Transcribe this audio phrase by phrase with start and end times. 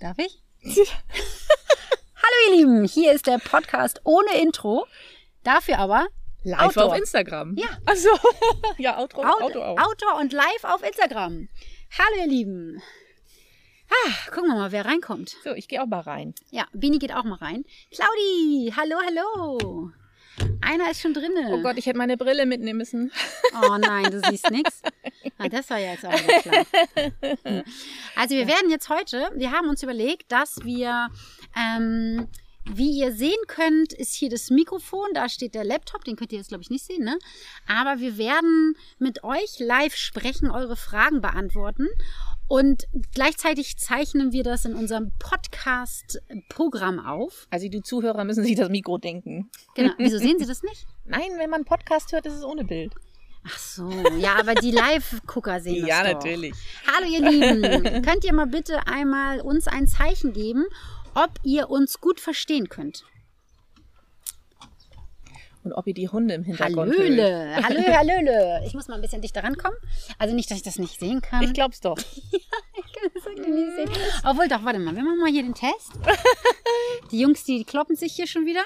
[0.00, 0.42] Darf ich?
[0.64, 4.86] Hallo ihr Lieben, hier ist der Podcast ohne Intro.
[5.44, 6.08] Dafür aber
[6.42, 6.84] Live Outdoor.
[6.86, 7.54] auf Instagram.
[7.58, 7.68] Ja.
[7.84, 8.08] Achso.
[8.78, 9.78] ja, Outro, Out Auto auch.
[9.78, 11.50] Outdoor und live auf Instagram.
[11.98, 12.82] Hallo ihr Lieben.
[13.90, 15.36] Ah, gucken wir mal, wer reinkommt.
[15.44, 16.34] So, ich gehe auch mal rein.
[16.48, 17.66] Ja, Bini geht auch mal rein.
[17.90, 19.90] Claudi, hallo, hallo.
[20.60, 21.48] Einer ist schon drinne.
[21.50, 23.12] Oh Gott, ich hätte meine Brille mitnehmen müssen.
[23.62, 24.82] Oh nein, du siehst nichts.
[25.38, 27.64] Ah, das war ja jetzt auch wieder klar.
[28.14, 31.08] Also wir werden jetzt heute, wir haben uns überlegt, dass wir,
[31.56, 32.28] ähm,
[32.64, 36.38] wie ihr sehen könnt, ist hier das Mikrofon, da steht der Laptop, den könnt ihr
[36.38, 37.18] jetzt glaube ich nicht sehen, ne?
[37.66, 41.88] Aber wir werden mit euch live sprechen, eure Fragen beantworten.
[42.50, 47.46] Und gleichzeitig zeichnen wir das in unserem Podcast-Programm auf.
[47.48, 49.48] Also die Zuhörer müssen sich das Mikro denken.
[49.76, 49.92] Genau.
[49.98, 50.84] Wieso sehen Sie das nicht?
[51.04, 52.92] Nein, wenn man Podcast hört, ist es ohne Bild.
[53.46, 56.14] Ach so, ja, aber die Live-Gucker sehen das ja, doch.
[56.14, 56.52] natürlich.
[56.92, 60.64] Hallo ihr Lieben, könnt ihr mal bitte einmal uns ein Zeichen geben,
[61.14, 63.04] ob ihr uns gut verstehen könnt?
[65.62, 67.00] Und ob ihr die Hunde im Hintergrund hört.
[67.00, 68.62] Hallöle, Hallö, Hallöle.
[68.66, 69.78] Ich muss mal ein bisschen dichter rankommen.
[70.18, 71.42] Also nicht, dass ich das nicht sehen kann.
[71.42, 71.98] Ich glaub's doch.
[72.32, 73.90] ich kann das irgendwie nicht sehen.
[74.24, 75.92] Obwohl, doch, warte mal, wir machen mal hier den Test.
[77.10, 78.62] Die Jungs, die kloppen sich hier schon wieder.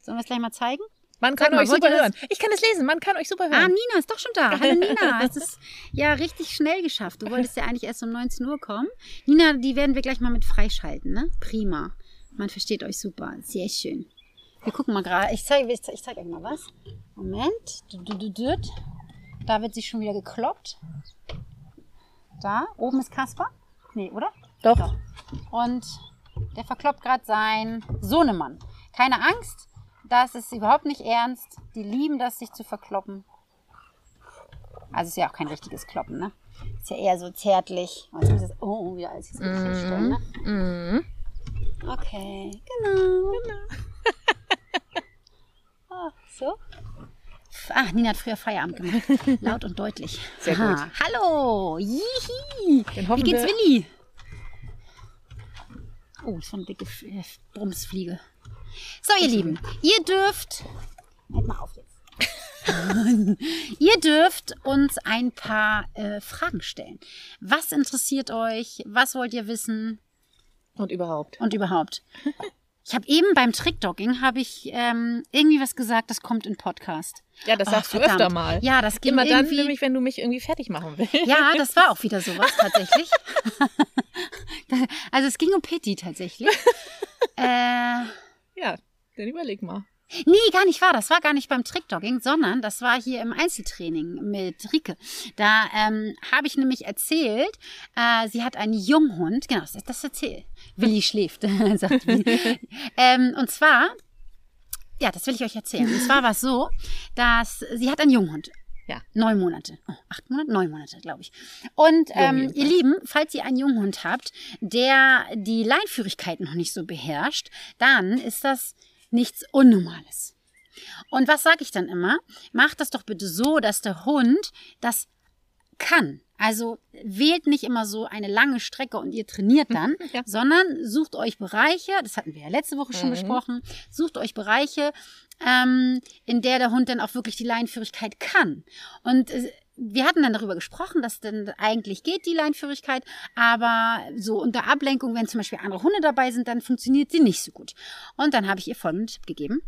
[0.00, 0.82] Sollen wir es gleich mal zeigen?
[1.20, 2.14] Man kann mal, euch super hören.
[2.30, 3.68] Ich kann es lesen, man kann euch super Ah, hören.
[3.72, 4.58] Nina ist doch schon da.
[4.58, 5.58] Hallo Nina, hast es
[5.92, 7.22] ja richtig schnell geschafft.
[7.22, 8.88] Du wolltest ja eigentlich erst um 19 Uhr kommen.
[9.26, 11.28] Nina, die werden wir gleich mal mit freischalten, ne?
[11.40, 11.94] Prima.
[12.36, 13.34] Man versteht euch super.
[13.42, 14.06] Sehr schön.
[14.68, 15.32] Wir gucken mal gerade.
[15.32, 16.66] Ich zeige ich zeig, ich zeig euch mal was.
[17.14, 17.84] Moment.
[19.46, 20.78] Da wird sie schon wieder gekloppt.
[22.42, 23.46] Da, oben ist Kasper.
[23.94, 24.30] Nee, oder?
[24.60, 24.92] Doch.
[25.50, 25.86] Und
[26.54, 28.58] der verkloppt gerade sein Sohnemann.
[28.92, 29.70] Keine Angst,
[30.06, 31.56] das ist überhaupt nicht ernst.
[31.74, 33.24] Die lieben das, sich zu verkloppen.
[34.92, 36.32] Also ist ja auch kein richtiges Kloppen, ne?
[36.78, 38.10] Ist ja eher so zärtlich.
[38.12, 40.18] Oh, jetzt muss ich das, oh, wieder alles jetzt richtig hinstellen, ne?
[40.44, 41.04] Mhm.
[41.88, 42.50] Okay,
[42.82, 43.32] genau.
[43.42, 44.34] genau.
[46.40, 46.58] Ah, so.
[47.70, 49.02] Ah, Nina hat früher Feierabend gemacht.
[49.40, 50.20] Laut und deutlich.
[50.40, 50.74] Sehr Aha.
[50.74, 50.92] gut.
[51.00, 51.78] Hallo.
[51.78, 52.84] Jihi.
[52.84, 53.86] Wie geht's Willi?
[56.24, 57.22] Oh, das war eine dicke äh,
[57.54, 58.20] Brumsfliege.
[59.02, 60.64] So, ihr Lieben, ihr dürft.
[61.32, 61.88] Halt mal auf jetzt.
[63.78, 66.98] ihr dürft uns ein paar äh, Fragen stellen.
[67.40, 68.82] Was interessiert euch?
[68.84, 70.00] Was wollt ihr wissen?
[70.74, 71.40] Und überhaupt.
[71.40, 72.02] Und überhaupt.
[72.88, 77.22] Ich habe eben beim Trickdogging habe ich ähm, irgendwie was gesagt, das kommt in Podcast.
[77.44, 78.20] Ja, das Oh, sagst du verdammt.
[78.22, 78.58] öfter mal.
[78.64, 81.12] Ja, das ging Immer dann, irgendwie- nämlich, wenn du mich irgendwie fertig machen willst.
[81.26, 83.10] Ja, das war auch wieder sowas tatsächlich.
[85.12, 86.48] also es ging um Pitti tatsächlich.
[87.36, 88.76] äh, Ja,
[89.16, 89.84] dann überleg mal.
[90.26, 90.92] Nee, gar nicht wahr.
[90.92, 94.96] Das war gar nicht beim Trickdogging, sondern das war hier im Einzeltraining mit Rike.
[95.36, 97.58] Da ähm, habe ich nämlich erzählt,
[97.96, 99.48] äh, sie hat einen Junghund.
[99.48, 100.44] Genau, das, das erzähl.
[100.76, 101.42] Willi schläft,
[101.76, 102.58] sagt Willi.
[102.96, 103.88] ähm, und zwar,
[105.00, 105.86] ja, das will ich euch erzählen.
[105.86, 106.68] Und zwar war es so,
[107.14, 108.50] dass sie hat einen Junghund.
[108.88, 109.02] Ja.
[109.12, 109.78] Neun Monate.
[109.86, 110.50] Oh, acht Monate?
[110.50, 111.30] Neun Monate, glaube ich.
[111.74, 116.84] Und ähm, ihr Lieben, falls ihr einen Junghund habt, der die Leinführigkeit noch nicht so
[116.86, 118.74] beherrscht, dann ist das
[119.10, 120.34] nichts Unnormales.
[121.10, 122.18] Und was sage ich dann immer?
[122.52, 125.08] Macht das doch bitte so, dass der Hund das
[125.78, 126.20] kann.
[126.38, 130.22] Also wählt nicht immer so eine lange Strecke und ihr trainiert dann, Ja.
[130.24, 133.14] sondern sucht euch Bereiche, das hatten wir ja letzte Woche schon Mhm.
[133.14, 134.92] besprochen, sucht euch Bereiche,
[135.44, 138.64] ähm, in der der Hund dann auch wirklich die Leinführigkeit kann.
[139.02, 144.40] Und äh, wir hatten dann darüber gesprochen, dass dann eigentlich geht die Leinführigkeit, aber so
[144.40, 147.74] unter Ablenkung, wenn zum Beispiel andere Hunde dabei sind, dann funktioniert sie nicht so gut.
[148.16, 149.60] Und dann habe ich ihr folgenden Tipp gegeben.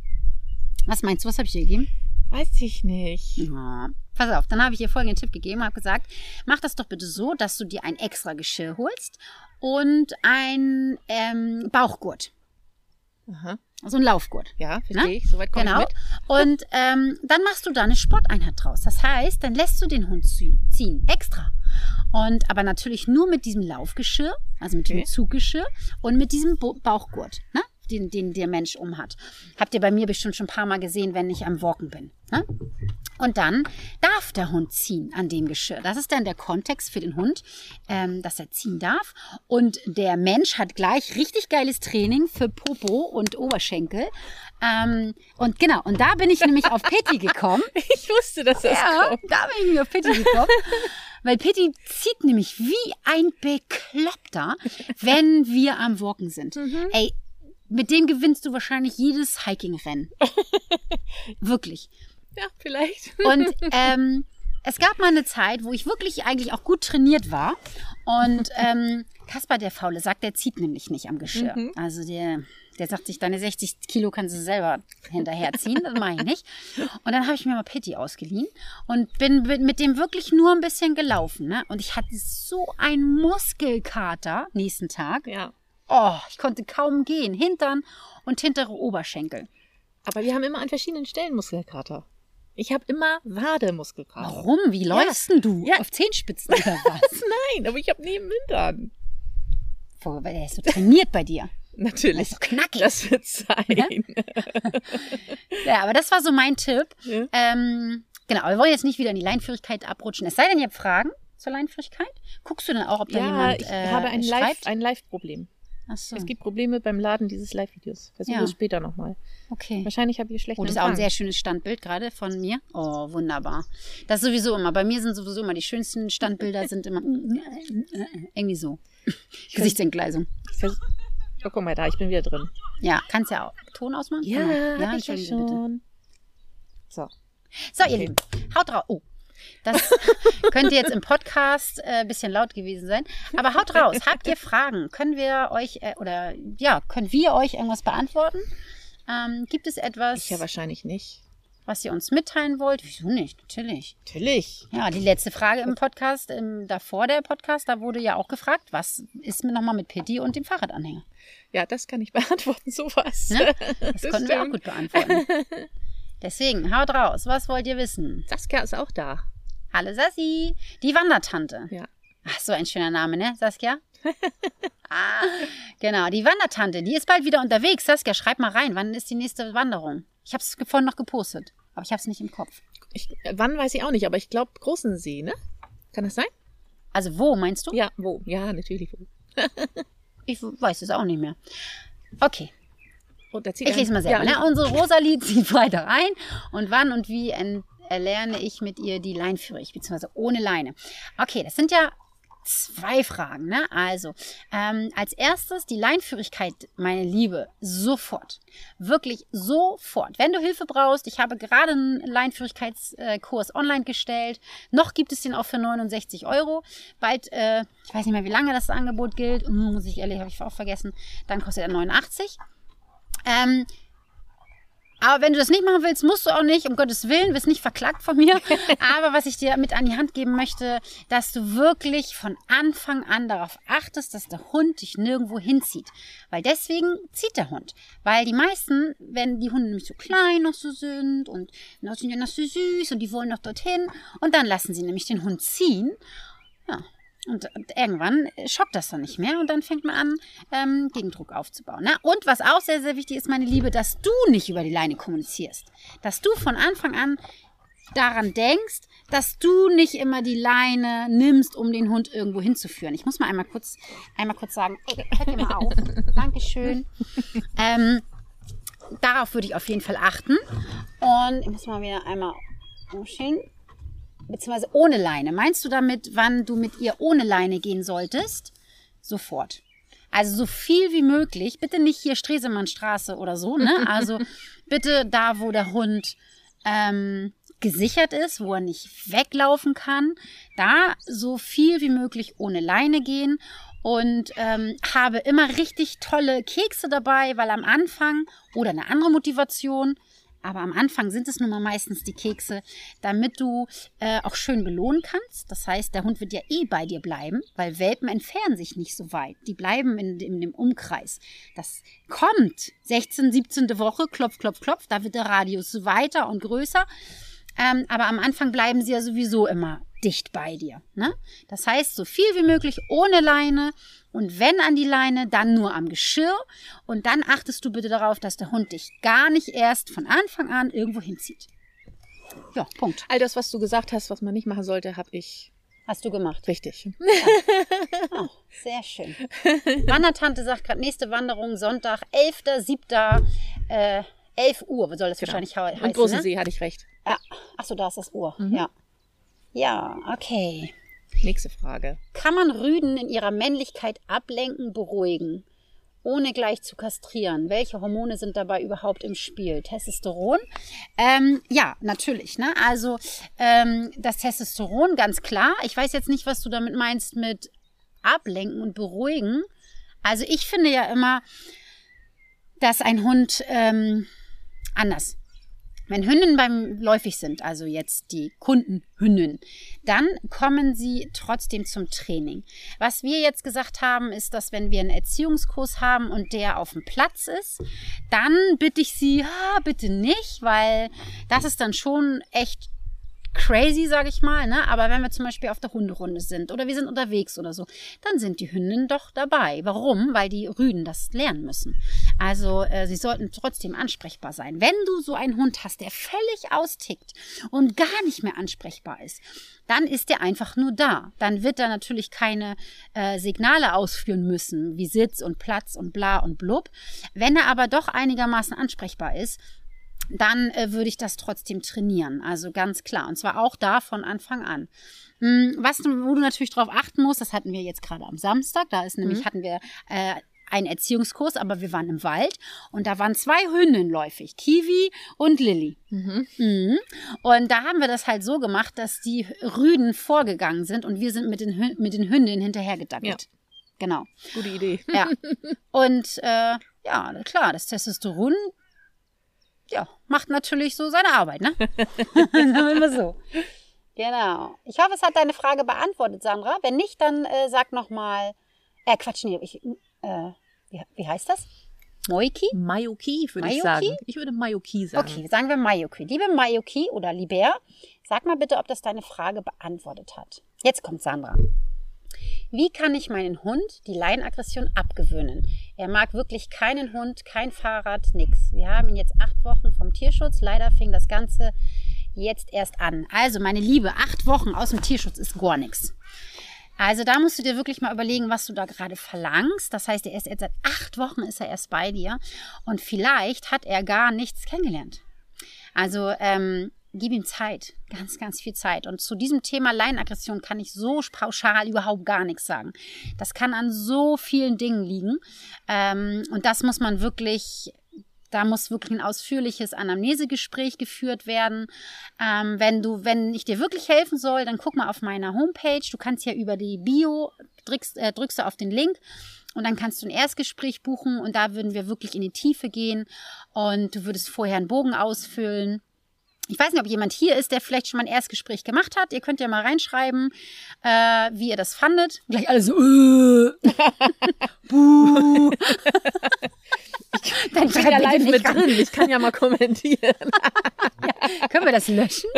[0.87, 1.88] Was meinst du, was habe ich ihr gegeben?
[2.31, 3.37] Weiß ich nicht.
[3.37, 3.88] Ja.
[4.15, 6.06] Pass auf, dann habe ich ihr folgenden Tipp gegeben, habe gesagt,
[6.47, 9.19] mach das doch bitte so, dass du dir ein extra Geschirr holst
[9.60, 12.32] und ein ähm, Bauchgurt,
[13.33, 13.59] Aha.
[13.83, 14.55] also ein Laufgurt.
[14.59, 15.15] Ja, verstehe Ne?
[15.15, 15.29] ich.
[15.29, 15.81] Soweit komme Genau.
[15.81, 15.95] ich mit.
[16.29, 18.81] Und ähm, dann machst du da eine Sporteinheit draus.
[18.81, 21.53] Das heißt, dann lässt du den Hund zie- ziehen, extra.
[22.13, 25.00] Und aber natürlich nur mit diesem Laufgeschirr, also mit Okay.
[25.03, 25.67] dem Zuggeschirr
[26.00, 27.61] und mit diesem Bauchgurt, ne?
[27.90, 29.16] Den, den der Mensch umhat.
[29.58, 32.10] Habt ihr bei mir bestimmt schon ein paar Mal gesehen, wenn ich am Walken bin.
[32.31, 32.44] Ne?
[33.19, 33.64] Und dann
[34.00, 35.81] darf der Hund ziehen an dem Geschirr.
[35.82, 37.42] Das ist dann der Kontext für den Hund,
[37.88, 39.12] ähm, dass er ziehen darf.
[39.46, 44.06] Und der Mensch hat gleich richtig geiles Training für Popo und Oberschenkel.
[44.62, 47.62] Ähm, und genau, und da bin ich nämlich auf Pitti gekommen.
[47.75, 49.20] Ich wusste, dass das Ja, kommt.
[49.28, 50.48] da bin ich nämlich auf Pitti gekommen.
[51.22, 54.56] Weil Pitti zieht nämlich wie ein Bekloppter,
[55.00, 56.56] wenn wir am Walken sind.
[56.92, 57.12] Ey,
[57.70, 60.11] mit dem gewinnst du wahrscheinlich jedes Hiking-Rennen.
[61.40, 61.88] Wirklich.
[62.37, 63.14] Ja, vielleicht.
[63.25, 64.25] Und ähm,
[64.62, 67.56] es gab mal eine Zeit, wo ich wirklich eigentlich auch gut trainiert war.
[68.05, 71.55] Und ähm, Kaspar, der Faule, sagt, der zieht nämlich nicht am Geschirr.
[71.56, 71.72] Mhm.
[71.76, 72.43] Also der,
[72.78, 75.81] der sagt sich, deine 60 Kilo kannst du selber hinterherziehen.
[75.82, 76.46] das mache ich nicht.
[76.76, 78.49] Und dann habe ich mir mal Pitti ausgeliehen
[78.87, 81.49] und bin mit dem wirklich nur ein bisschen gelaufen.
[81.49, 81.62] Ne?
[81.69, 85.26] Und ich hatte so einen Muskelkater nächsten Tag.
[85.26, 85.52] Ja.
[85.90, 87.34] Oh, ich konnte kaum gehen.
[87.34, 87.82] Hintern
[88.25, 89.48] und hintere Oberschenkel.
[90.04, 92.06] Aber wir haben immer an verschiedenen Stellen Muskelkater.
[92.54, 94.26] Ich habe immer Wademuskelkater.
[94.37, 94.58] Warum?
[94.69, 95.64] Wie läufst denn du?
[95.66, 95.78] Ja.
[95.78, 97.22] Auf Zehenspitzen oder was?
[97.56, 98.90] Nein, aber ich habe neben Hintern.
[100.00, 101.48] Vor- weil Der ist so trainiert bei dir.
[101.76, 102.22] Natürlich.
[102.22, 102.81] ist so knackig.
[102.81, 104.04] Das wird sein.
[105.66, 106.94] Ja, aber das war so mein Tipp.
[107.04, 107.26] Ja.
[107.32, 110.26] Ähm, genau, wir wollen jetzt nicht wieder in die Leinführigkeit abrutschen.
[110.26, 112.10] Es sei denn, ihr habt Fragen zur Leinführigkeit.
[112.44, 115.48] Guckst du dann auch, ob da Ja, jemand ich äh, habe ein Live, ein Live-Problem.
[115.96, 118.12] So, Es gibt Probleme beim Laden dieses Live-Videos.
[118.14, 118.42] Versuche Ja.
[118.44, 119.16] es später nochmal.
[119.50, 119.82] okay.
[119.84, 122.60] Wahrscheinlich habe ich schlechten Oh, das ist auch ein sehr schönes Standbild gerade von mir.
[122.75, 123.64] Oh, wunderbar.
[124.06, 124.72] Das ist sowieso immer.
[124.72, 127.00] Bei mir sind sowieso immer die schönsten Standbilder sind immer
[128.34, 128.78] irgendwie so.
[129.54, 130.26] Gesichtsentgleisung.
[130.62, 132.48] Oh, guck mal da, ich bin wieder drin.
[132.81, 134.22] Ja, kannst ja auch Ton ausmachen?
[134.25, 134.96] Ja, Genau.
[134.96, 135.48] ich ja entschuldigen Sie bitte.
[135.48, 135.81] schon.
[136.88, 137.08] So.
[137.72, 137.96] So, ihr Okay.
[137.98, 138.16] Lieben,
[138.56, 138.84] haut drauf.
[138.88, 139.02] Oh,
[139.64, 139.92] das
[140.52, 143.04] könnte jetzt im Podcast ein äh, bisschen laut gewesen sein.
[143.37, 143.96] Aber haut raus.
[144.06, 144.88] Habt ihr Fragen?
[144.90, 148.38] Können wir euch, äh, oder ja, können wir euch irgendwas beantworten?
[149.08, 151.22] Ähm, gibt es etwas, Ich ja wahrscheinlich nicht.
[151.66, 152.82] was ihr uns mitteilen wollt?
[152.84, 153.40] Wieso nicht?
[153.42, 153.96] Natürlich.
[154.06, 154.66] Natürlich.
[154.70, 158.69] Ja, die letzte Frage im Podcast, im, davor der Podcast, da wurde ja auch gefragt,
[158.72, 161.04] was ist mir nochmal mit Pitti und dem Fahrradanhänger?
[161.52, 163.31] Ja, das kann ich beantworten, sowas.
[163.31, 163.52] Ne?
[163.81, 164.52] Das, Das konnten wir auch stimmt.
[164.52, 165.26] gut beantworten.
[166.22, 167.26] Deswegen, haut raus.
[167.26, 168.25] Was wollt ihr wissen?
[168.28, 169.20] Saskia ist auch da.
[169.72, 171.69] Hallo Sassi, die Wandertante.
[171.70, 171.84] Ja.
[172.25, 173.78] Ach, so ein schöner Name, ne, Saskia?
[174.90, 175.22] ah,
[175.78, 177.84] genau, die Wandertante, die ist bald wieder unterwegs.
[177.84, 180.05] Saskia, schreib mal rein, wann ist die nächste Wanderung?
[180.25, 182.62] Ich habe es vorhin noch gepostet, aber ich habe es nicht im Kopf.
[182.93, 185.34] Ich, wann weiß ich auch nicht, aber ich glaube Großen See, ne?
[185.93, 186.26] Kann das sein?
[186.93, 187.73] Also wo, meinst du?
[187.73, 188.23] Ja, wo?
[188.25, 189.06] Ja, natürlich wo.
[190.26, 191.34] Ich weiß es auch nicht mehr.
[192.20, 192.52] Okay,
[193.32, 194.25] ich lese mal selber.
[194.25, 194.46] Ja, ne?
[194.46, 196.11] Unsere Rosalie zieht Freitag ein
[196.52, 197.31] und wann und wie
[197.90, 200.75] erlerne ich mit ihr die Leinführung, beziehungsweise ohne Leine.
[201.19, 201.90] Okay, das sind ja
[202.44, 203.46] zwei Fragen.
[203.46, 203.66] Ne?
[203.70, 204.14] Also,
[204.52, 208.40] ähm, als erstes die Leinführigkeit, meine Liebe, sofort.
[208.78, 210.19] Wirklich sofort.
[210.19, 214.40] Wenn du Hilfe brauchst, ich habe gerade einen Leinführigkeitskurs online gestellt.
[214.70, 216.62] Noch gibt es den auch für 69 Euro.
[216.98, 219.46] Bald, äh, ich weiß nicht mehr, wie lange das Angebot gilt.
[219.46, 220.92] Hm, Muss ich ehrlich, habe ich auch vergessen.
[221.26, 222.38] Dann kostet er 89.
[223.26, 223.66] Ähm,
[225.00, 227.47] aber wenn du das nicht machen willst, musst du auch nicht, um Gottes Willen, wirst
[227.47, 228.35] nicht verklagt von mir.
[228.97, 233.05] Aber was ich dir mit an die Hand geben möchte, dass du wirklich von Anfang
[233.05, 235.88] an darauf achtest, dass der Hund dich nirgendwo hinzieht.
[236.29, 237.75] Weil deswegen zieht der Hund.
[238.05, 241.50] Weil die meisten, wenn die Hunde nämlich so klein noch so sind und
[241.81, 243.87] noch sind ja noch so süß und die wollen noch dorthin
[244.20, 245.91] und dann lassen sie nämlich den Hund ziehen.
[246.69, 246.85] Ja,
[247.26, 250.14] und irgendwann schockt das dann nicht mehr und dann fängt man an,
[250.52, 251.84] ähm, Gegendruck aufzubauen.
[251.84, 251.96] Ne?
[252.02, 254.96] Und was auch sehr, sehr wichtig ist, meine Liebe, dass du nicht über die Leine
[254.96, 255.67] kommunizierst.
[256.02, 257.19] Dass du von Anfang an
[257.94, 262.94] daran denkst, dass du nicht immer die Leine nimmst, um den Hund irgendwo hinzuführen.
[262.94, 263.76] Ich muss mal einmal kurz,
[264.16, 265.73] einmal kurz sagen, ey, hört ihr mal auf.
[266.14, 266.87] Dankeschön.
[267.58, 268.00] Ähm,
[269.00, 270.37] darauf würde ich auf jeden Fall achten.
[271.00, 272.32] Und ich muss mal wieder einmal
[272.93, 273.40] umstehen
[274.31, 275.32] beziehungsweise ohne Leine.
[275.32, 278.53] Meinst du damit, wann du mit ihr ohne Leine gehen solltest?
[279.00, 279.62] Sofort.
[280.11, 281.61] Also so viel wie möglich.
[281.61, 283.71] Bitte nicht hier Stresemannstraße oder so, ne?
[283.87, 284.19] Also
[284.66, 286.16] bitte da, wo der Hund
[286.64, 290.14] ähm, gesichert ist, wo er nicht weglaufen kann,
[290.57, 293.38] da so viel wie möglich ohne Leine gehen
[293.83, 299.95] und ähm, habe immer richtig tolle Kekse dabei, weil am Anfang oder eine andere Motivation,
[300.42, 302.62] aber am Anfang sind es nun mal meistens die Kekse,
[303.00, 303.66] damit du
[303.99, 305.50] äh, auch schön belohnen kannst.
[305.50, 308.97] Das heißt, der Hund wird ja eh bei dir bleiben, weil Welpen entfernen sich nicht
[308.97, 309.37] so weit.
[309.47, 311.18] Die bleiben in, in dem Umkreis.
[311.54, 313.78] Das kommt 16, 17.
[313.78, 316.87] Woche, klopf, klopf, klopf, da wird der Radius weiter und größer.
[317.61, 320.81] Ähm, aber am Anfang bleiben sie ja sowieso immer dicht bei dir.
[320.95, 321.12] Ne?
[321.49, 323.73] Das heißt, so viel wie möglich ohne Leine
[324.12, 326.35] und wenn an die Leine, dann nur am Geschirr.
[326.87, 330.50] Und dann achtest du bitte darauf, dass der Hund dich gar nicht erst von Anfang
[330.50, 331.47] an irgendwo hinzieht.
[332.55, 333.05] Ja, Punkt.
[333.09, 335.52] All das, was du gesagt hast, was man nicht machen sollte, habe ich
[335.87, 336.47] Hast du gemacht.
[336.47, 336.88] richtig.
[338.12, 338.29] Oh,
[338.62, 339.14] sehr schön.
[339.88, 343.25] Wandertante sagt gerade, nächste Wanderung Sonntag, 11.07.
[343.69, 344.05] Äh,
[344.37, 345.76] 11 Uhr soll das wahrscheinlich hau- heißen.
[345.78, 345.88] Genau.
[345.88, 346.22] Und Großen ne?
[346.22, 346.87] See hatte ich recht.
[347.06, 347.18] Ja.
[347.56, 348.34] Achso, da ist das Uhr.
[348.38, 348.54] Mhm.
[348.54, 348.70] Ja.
[349.52, 350.72] Ja, okay.
[351.22, 351.99] Nächste Frage.
[352.12, 355.44] Kann man Rüden in ihrer Männlichkeit ablenken, beruhigen,
[356.04, 357.49] ohne gleich zu kastrieren?
[357.50, 359.60] Welche Hormone sind dabei überhaupt im Spiel?
[359.62, 360.38] Testosteron?
[360.96, 362.38] Ähm, ja, natürlich.
[362.38, 362.54] Ne?
[362.64, 362.99] Also
[363.38, 365.52] ähm, das Testosteron, ganz klar.
[365.64, 367.50] Ich weiß jetzt nicht, was du damit meinst mit
[368.02, 369.42] ablenken und beruhigen.
[370.02, 371.22] Also ich finde ja immer,
[372.60, 374.06] dass ein Hund ähm,
[374.75, 375.17] anders.
[375.90, 379.40] Wenn Hündinnen beim läufig sind, also jetzt die Kundenhündinnen,
[379.83, 382.45] dann kommen sie trotzdem zum Training.
[382.79, 386.75] Was wir jetzt gesagt haben, ist, dass wenn wir einen Erziehungskurs haben und der auf
[386.75, 387.61] dem Platz ist,
[388.09, 390.90] dann bitte ich sie, ah, bitte nicht, weil
[391.29, 392.71] das ist dann schon echt
[393.32, 394.66] crazy, sage ich mal, ne?
[394.68, 397.66] Aber wenn wir zum Beispiel auf der Hunderunde sind oder wir sind unterwegs oder so,
[398.02, 399.60] dann sind die Hündinnen doch dabei.
[399.64, 400.14] Warum?
[400.14, 401.80] Weil die Rüden das lernen müssen.
[402.18, 404.60] Also äh, sie sollten trotzdem ansprechbar sein.
[404.60, 407.12] Wenn du so einen Hund hast, der völlig austickt
[407.50, 409.20] und gar nicht mehr ansprechbar ist,
[409.66, 411.12] dann ist der einfach nur da.
[411.18, 412.56] Dann wird er natürlich keine
[412.94, 416.70] äh, Signale ausführen müssen, wie Sitz und Platz und bla und blub.
[417.14, 419.38] Wenn er aber doch einigermaßen ansprechbar ist,
[420.11, 422.23] dann äh, würde ich das trotzdem trainieren.
[422.23, 423.09] Also ganz klar.
[423.09, 424.69] Und zwar auch da von Anfang an.
[425.21, 428.69] Hm, was wo du natürlich darauf achten musst, das hatten wir jetzt gerade am Samstag.
[428.71, 429.25] Da ist nämlich, mhm.
[429.25, 430.14] hatten wir äh,
[430.50, 432.37] einen Erziehungskurs, aber wir waren im Wald
[432.73, 435.79] und da waren zwei Hündinnen läufig, Kiwi und Lilly.
[435.90, 436.26] Mhm.
[436.38, 436.79] Mhm.
[437.23, 441.12] Und da haben wir das halt so gemacht, dass die Rüden vorgegangen sind und wir
[441.12, 443.23] sind mit den, mit den Hündinnen hinterhergedackelt.
[443.23, 443.29] Ja.
[443.79, 444.05] Genau.
[444.35, 444.81] Gute Idee.
[444.93, 445.09] Ja.
[445.71, 448.35] Und äh, ja, klar, das Testosteron
[449.71, 451.55] ja, macht natürlich so seine Arbeit, ne?
[452.75, 453.17] Immer so.
[453.97, 454.55] Genau.
[454.65, 456.57] Ich hoffe, es hat deine Frage beantwortet, Sandra.
[456.62, 458.33] Wenn nicht, dann äh, sag nochmal.
[458.87, 459.62] Äh, Quatsch, nee, ich,
[460.03, 460.31] äh,
[460.71, 461.47] wie, wie heißt das?
[462.09, 462.49] Moiki?
[462.55, 463.97] Mayuki, würde ich sagen.
[464.07, 465.07] Ich würde Mayuki sagen.
[465.07, 466.05] Okay, sagen wir Mayuki.
[466.05, 467.55] Liebe Mayuki oder Liber,
[468.09, 470.43] sag mal bitte, ob das deine Frage beantwortet hat.
[470.62, 471.37] Jetzt kommt Sandra.
[472.50, 475.47] Wie kann ich meinen Hund die Leinenaggression abgewöhnen?
[475.80, 478.52] Er mag wirklich keinen Hund, kein Fahrrad, nix.
[478.52, 480.42] Wir haben ihn jetzt acht Wochen vom Tierschutz.
[480.42, 481.52] Leider fing das Ganze
[482.14, 483.06] jetzt erst an.
[483.10, 485.94] Also, meine Liebe, acht Wochen aus dem Tierschutz ist gar nichts.
[486.76, 489.72] Also da musst du dir wirklich mal überlegen, was du da gerade verlangst.
[489.72, 492.18] Das heißt, er ist jetzt seit acht Wochen ist er erst bei dir
[492.66, 495.00] und vielleicht hat er gar nichts kennengelernt.
[495.72, 498.87] Also ähm, gib ihm Zeit, ganz, ganz viel Zeit.
[498.87, 502.73] Und zu diesem Thema Leinenaggression kann ich so pauschal überhaupt gar nichts sagen.
[503.16, 505.16] Das kann an so vielen Dingen liegen.
[505.68, 507.73] Ähm, und das muss man wirklich
[508.30, 511.66] da muss wirklich ein ausführliches Anamnesegespräch geführt werden.
[512.20, 515.80] Ähm, wenn du, wenn ich dir wirklich helfen soll, dann guck mal auf meiner Homepage.
[515.90, 517.32] Du kannst ja über die Bio
[517.64, 518.97] drückst, äh, drückst du auf den Link
[519.54, 522.70] und dann kannst du ein Erstgespräch buchen und da würden wir wirklich in die Tiefe
[522.70, 523.04] gehen
[523.52, 525.82] und du würdest vorher einen Bogen ausfüllen
[526.50, 529.12] ich weiß nicht, ob jemand hier ist, der vielleicht schon mal ein Erstgespräch gemacht hat.
[529.12, 530.30] Ihr könnt ja mal reinschreiben,
[530.83, 532.23] äh, wie ihr das fandet.
[532.28, 533.52] Gleich alle so, äh.
[534.69, 535.50] Buh.
[537.23, 538.69] Ich Dann ja live mit drin.
[538.69, 539.99] Ich kann ja mal kommentieren.
[540.00, 541.49] ja.
[541.50, 542.30] Können wir das löschen?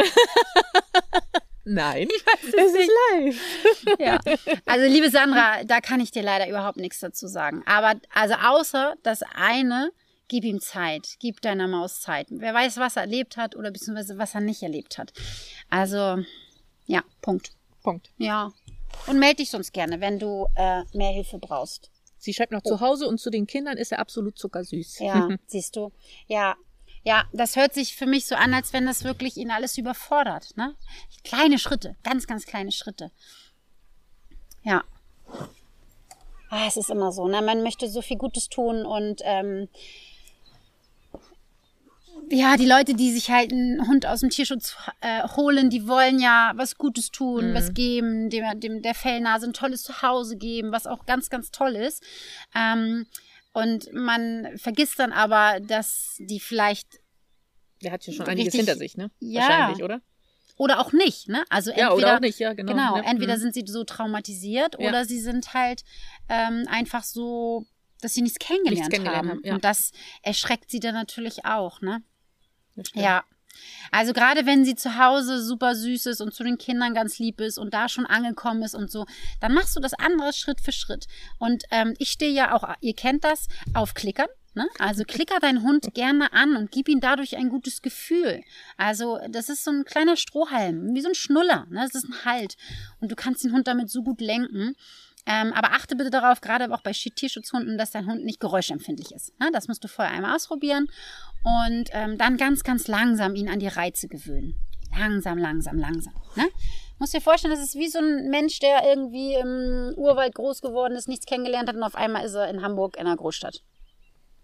[1.64, 2.08] Nein,
[2.42, 3.98] es, ist live.
[3.98, 4.18] ja.
[4.66, 7.62] Also liebe Sandra, da kann ich dir leider überhaupt nichts dazu sagen.
[7.66, 9.92] Aber also außer das eine,
[10.32, 12.26] Gib ihm Zeit, gib deiner Maus Zeit.
[12.30, 15.12] Wer weiß, was er erlebt hat oder beziehungsweise was er nicht erlebt hat.
[15.68, 16.24] Also,
[16.86, 17.52] ja, Punkt.
[17.82, 18.08] Punkt.
[18.16, 18.50] Ja.
[19.06, 21.90] Und melde dich sonst gerne, wenn du äh, mehr Hilfe brauchst.
[22.16, 22.68] Sie schreibt noch oh.
[22.70, 25.00] zu Hause und zu den Kindern ist er absolut zuckersüß.
[25.00, 25.92] Ja, siehst du.
[26.28, 26.56] Ja,
[27.04, 30.56] ja, das hört sich für mich so an, als wenn das wirklich ihn alles überfordert.
[30.56, 30.74] Ne?
[31.24, 33.10] Kleine Schritte, ganz, ganz kleine Schritte.
[34.62, 34.82] Ja.
[36.48, 37.42] Ah, es ist immer so, ne?
[37.42, 39.68] Man möchte so viel Gutes tun und ähm,
[42.32, 46.18] ja, die Leute, die sich halt einen Hund aus dem Tierschutz äh, holen, die wollen
[46.18, 47.54] ja was Gutes tun, mhm.
[47.54, 51.76] was geben, dem, dem der Fellnase ein tolles Zuhause geben, was auch ganz, ganz toll
[51.76, 52.02] ist.
[52.54, 53.06] Ähm,
[53.52, 57.00] und man vergisst dann aber, dass die vielleicht.
[57.82, 59.10] Der hat ja schon einiges hinter sich, ne?
[59.20, 59.42] Ja.
[59.42, 60.00] Wahrscheinlich, oder?
[60.56, 61.44] Oder auch nicht, ne?
[61.50, 62.72] Also entweder, ja, oder auch nicht, ja, genau.
[62.72, 63.02] Genau, ja.
[63.02, 63.40] entweder mhm.
[63.40, 64.88] sind sie so traumatisiert ja.
[64.88, 65.82] oder sie sind halt
[66.30, 67.66] ähm, einfach so,
[68.00, 69.38] dass sie nichts kennengelernt, nichts kennengelernt haben.
[69.38, 69.54] haben ja.
[69.54, 72.02] Und das erschreckt sie dann natürlich auch, ne?
[72.94, 73.24] Ja.
[73.90, 77.40] Also gerade wenn sie zu Hause super süß ist und zu den Kindern ganz lieb
[77.40, 79.06] ist und da schon angekommen ist und so,
[79.40, 81.06] dann machst du das andere Schritt für Schritt.
[81.38, 84.28] Und ähm, ich stehe ja auch, ihr kennt das, auf Klickern.
[84.54, 84.68] Ne?
[84.78, 88.42] Also klicker deinen Hund gerne an und gib ihm dadurch ein gutes Gefühl.
[88.76, 91.66] Also das ist so ein kleiner Strohhalm, wie so ein Schnuller.
[91.70, 91.80] Ne?
[91.80, 92.56] Das ist ein Halt.
[93.00, 94.74] Und du kannst den Hund damit so gut lenken.
[95.24, 99.38] Ähm, aber achte bitte darauf, gerade auch bei Tierschutzhunden, dass dein Hund nicht geräuschempfindlich ist.
[99.38, 99.50] Ne?
[99.52, 100.88] Das musst du vorher einmal ausprobieren
[101.44, 104.56] und ähm, dann ganz, ganz langsam ihn an die Reize gewöhnen.
[104.98, 106.14] Langsam, langsam, langsam.
[106.36, 106.44] Ne?
[106.98, 110.94] Muss dir vorstellen, das ist wie so ein Mensch, der irgendwie im Urwald groß geworden
[110.94, 113.62] ist, nichts kennengelernt hat und auf einmal ist er in Hamburg in einer Großstadt.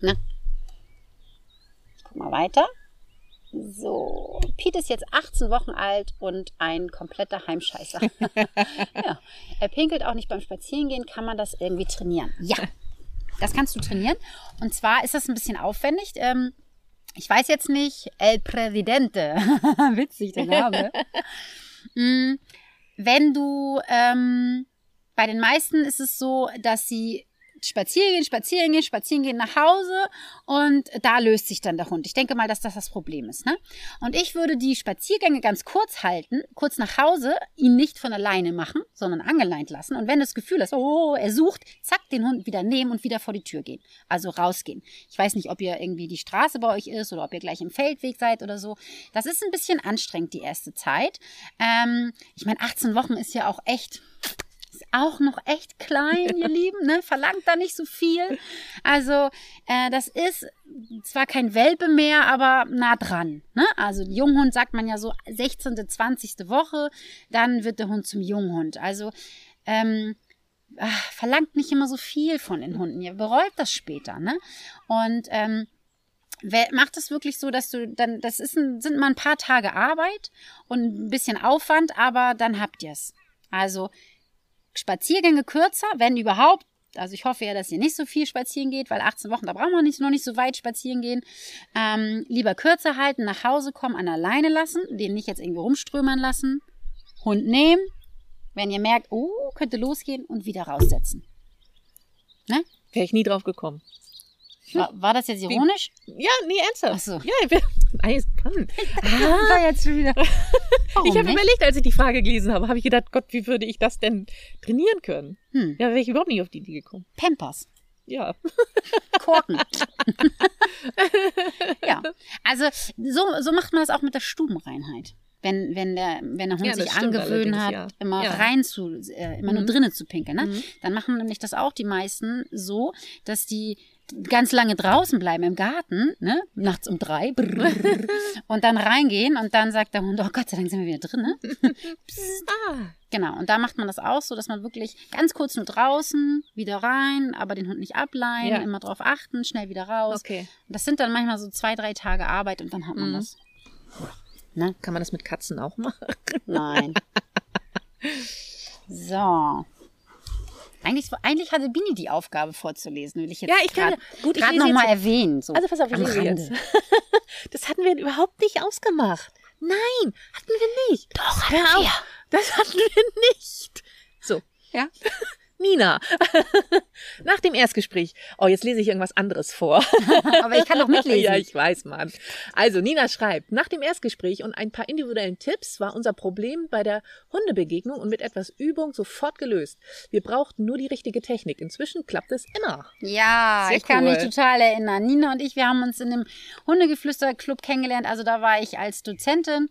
[0.00, 0.14] Ne?
[2.04, 2.66] Guck mal weiter.
[3.52, 8.00] So, Pete ist jetzt 18 Wochen alt und ein kompletter Heimscheißer.
[8.94, 9.20] ja,
[9.60, 11.06] er pinkelt auch nicht beim Spazierengehen.
[11.06, 12.32] Kann man das irgendwie trainieren?
[12.40, 12.56] Ja,
[13.40, 14.16] das kannst du trainieren.
[14.60, 16.12] Und zwar ist das ein bisschen aufwendig.
[16.16, 16.52] Ähm,
[17.14, 19.34] ich weiß jetzt nicht, El Presidente,
[19.94, 20.92] witzig der Name.
[21.94, 22.34] Mm,
[22.96, 24.66] Wenn du, ähm,
[25.16, 27.27] bei den meisten ist es so, dass sie
[27.64, 30.06] spazieren gehen, spazieren gehen, spazieren gehen nach Hause
[30.46, 32.06] und da löst sich dann der Hund.
[32.06, 33.46] Ich denke mal, dass das das Problem ist.
[33.46, 33.56] Ne?
[34.00, 38.52] Und ich würde die Spaziergänge ganz kurz halten, kurz nach Hause, ihn nicht von alleine
[38.52, 39.96] machen, sondern angeleint lassen.
[39.96, 43.20] Und wenn das Gefühl hast, oh, er sucht, zack, den Hund wieder nehmen und wieder
[43.20, 43.80] vor die Tür gehen.
[44.08, 44.82] Also rausgehen.
[45.10, 47.60] Ich weiß nicht, ob ihr irgendwie die Straße bei euch ist oder ob ihr gleich
[47.60, 48.76] im Feldweg seid oder so.
[49.12, 51.18] Das ist ein bisschen anstrengend, die erste Zeit.
[51.58, 54.47] Ähm, ich meine, 18 Wochen ist ja auch echt ist
[54.92, 57.00] auch noch echt klein, ihr Lieben, ne?
[57.02, 58.38] verlangt da nicht so viel.
[58.82, 59.30] Also
[59.66, 60.46] äh, das ist
[61.04, 63.42] zwar kein Welpe mehr, aber nah dran.
[63.54, 63.64] Ne?
[63.76, 66.48] Also Junghund sagt man ja so 16., 20.
[66.48, 66.90] Woche,
[67.30, 68.78] dann wird der Hund zum Junghund.
[68.78, 69.10] Also
[69.66, 70.16] ähm,
[70.78, 73.00] ach, verlangt nicht immer so viel von den Hunden.
[73.00, 74.18] Ihr bereut das später.
[74.18, 74.38] Ne?
[74.86, 75.66] Und ähm,
[76.72, 79.74] macht es wirklich so, dass du dann, das ist ein, sind mal ein paar Tage
[79.74, 80.30] Arbeit
[80.68, 83.12] und ein bisschen Aufwand, aber dann habt ihr es.
[83.50, 83.90] Also
[84.78, 86.66] Spaziergänge kürzer, wenn überhaupt.
[86.96, 89.52] Also ich hoffe ja, dass ihr nicht so viel spazieren geht, weil 18 Wochen, da
[89.52, 91.20] brauchen wir nicht, noch nicht so weit spazieren gehen.
[91.74, 96.18] Ähm, lieber kürzer halten, nach Hause kommen, an alleine lassen, den nicht jetzt irgendwie rumströmern
[96.18, 96.60] lassen.
[97.24, 97.82] Hund nehmen,
[98.54, 101.24] wenn ihr merkt, oh, könnte losgehen und wieder raussetzen.
[102.92, 103.82] Wäre ich nie drauf gekommen.
[104.72, 105.90] War, war das jetzt ironisch?
[106.06, 106.94] Ja, nee, ernsthaft.
[106.94, 107.12] Ach so.
[107.12, 107.60] Ja, ich bin
[108.00, 108.70] eiskalt.
[109.02, 110.14] War jetzt schon wieder.
[111.04, 113.66] Ich habe überlegt, als ich die Frage gelesen habe, habe ich gedacht, Gott, wie würde
[113.66, 114.26] ich das denn
[114.62, 115.38] trainieren können?
[115.52, 115.76] Hm.
[115.78, 117.04] Ja, wäre ich überhaupt nicht auf die Idee gekommen.
[117.16, 117.68] Pampers.
[118.06, 118.34] Ja.
[119.20, 119.60] Korken.
[121.86, 122.02] ja,
[122.42, 122.64] also
[122.96, 125.14] so, so macht man das auch mit der Stubenreinheit.
[125.40, 127.86] Wenn, wenn, der, wenn der Hund Ja, sich angewöhnt hat, ja.
[128.00, 128.32] immer Ja.
[128.32, 129.66] rein zu, äh, immer nur Mhm.
[129.66, 130.46] drinnen zu pinkeln, ne?
[130.46, 130.62] Mhm.
[130.82, 132.92] dann machen nämlich das auch die meisten so,
[133.24, 133.78] dass die
[134.24, 136.40] ganz lange draußen bleiben im Garten, ne?
[136.54, 137.70] nachts um drei, brrr,
[138.46, 141.06] und dann reingehen und dann sagt der Hund, oh Gott sei Dank sind wir wieder
[141.08, 141.22] drin.
[141.22, 141.74] Ne?
[142.70, 142.76] Ah,
[143.10, 146.44] Genau, und da macht man das auch so, dass man wirklich ganz kurz nur draußen,
[146.54, 148.56] wieder rein, aber den Hund nicht ableihen, Ja.
[148.58, 150.20] immer drauf achten, schnell wieder raus.
[150.20, 150.46] okay.
[150.68, 153.14] Das sind dann manchmal so zwei, drei Tage Arbeit und dann hat man Mhm.
[153.14, 153.36] das.
[154.54, 154.74] Ne?
[154.82, 156.06] Kann man das mit Katzen auch machen?
[156.46, 156.92] Nein.
[158.88, 159.64] so.
[160.88, 164.22] Eigentlich, eigentlich hatte Bini die Aufgabe vorzulesen, will ich jetzt Ja, ich kann grad- ja-
[164.22, 165.42] gut, ich grad lese noch mal jetzt- erwähnen.
[165.42, 166.50] So Also pass auf, ich lese jetzt.
[167.50, 169.32] Das hatten wir überhaupt nicht ausgemacht.
[169.60, 169.78] Nein,
[170.32, 171.16] hatten wir nicht.
[171.16, 172.02] Doch, Hör auf.
[172.30, 173.82] Das hatten wir nicht.
[174.20, 174.40] So,
[174.72, 174.88] Ja.
[175.58, 176.00] Nina.
[177.24, 178.14] Nach dem Erstgespräch.
[178.38, 179.84] Oh, jetzt lese ich irgendwas anderes vor.
[180.42, 181.20] Aber ich kann doch mitlesen.
[181.20, 182.12] Ja, ich weiß, Mann.
[182.52, 186.82] Also, Nina schreibt, nach dem Erstgespräch und ein paar individuellen Tipps war unser Problem bei
[186.82, 189.78] der Hundebegegnung und mit etwas Übung sofort gelöst.
[190.10, 191.60] Wir brauchten nur die richtige Technik.
[191.60, 192.86] Inzwischen klappt es immer.
[193.00, 194.12] Ja, Sehr ich kann cool.
[194.12, 195.04] mich total erinnern.
[195.04, 196.24] Nina und ich, wir haben uns in einem
[196.66, 198.06] Hundegeflüster-Club kennengelernt.
[198.06, 199.68] Also da war ich als Dozentin.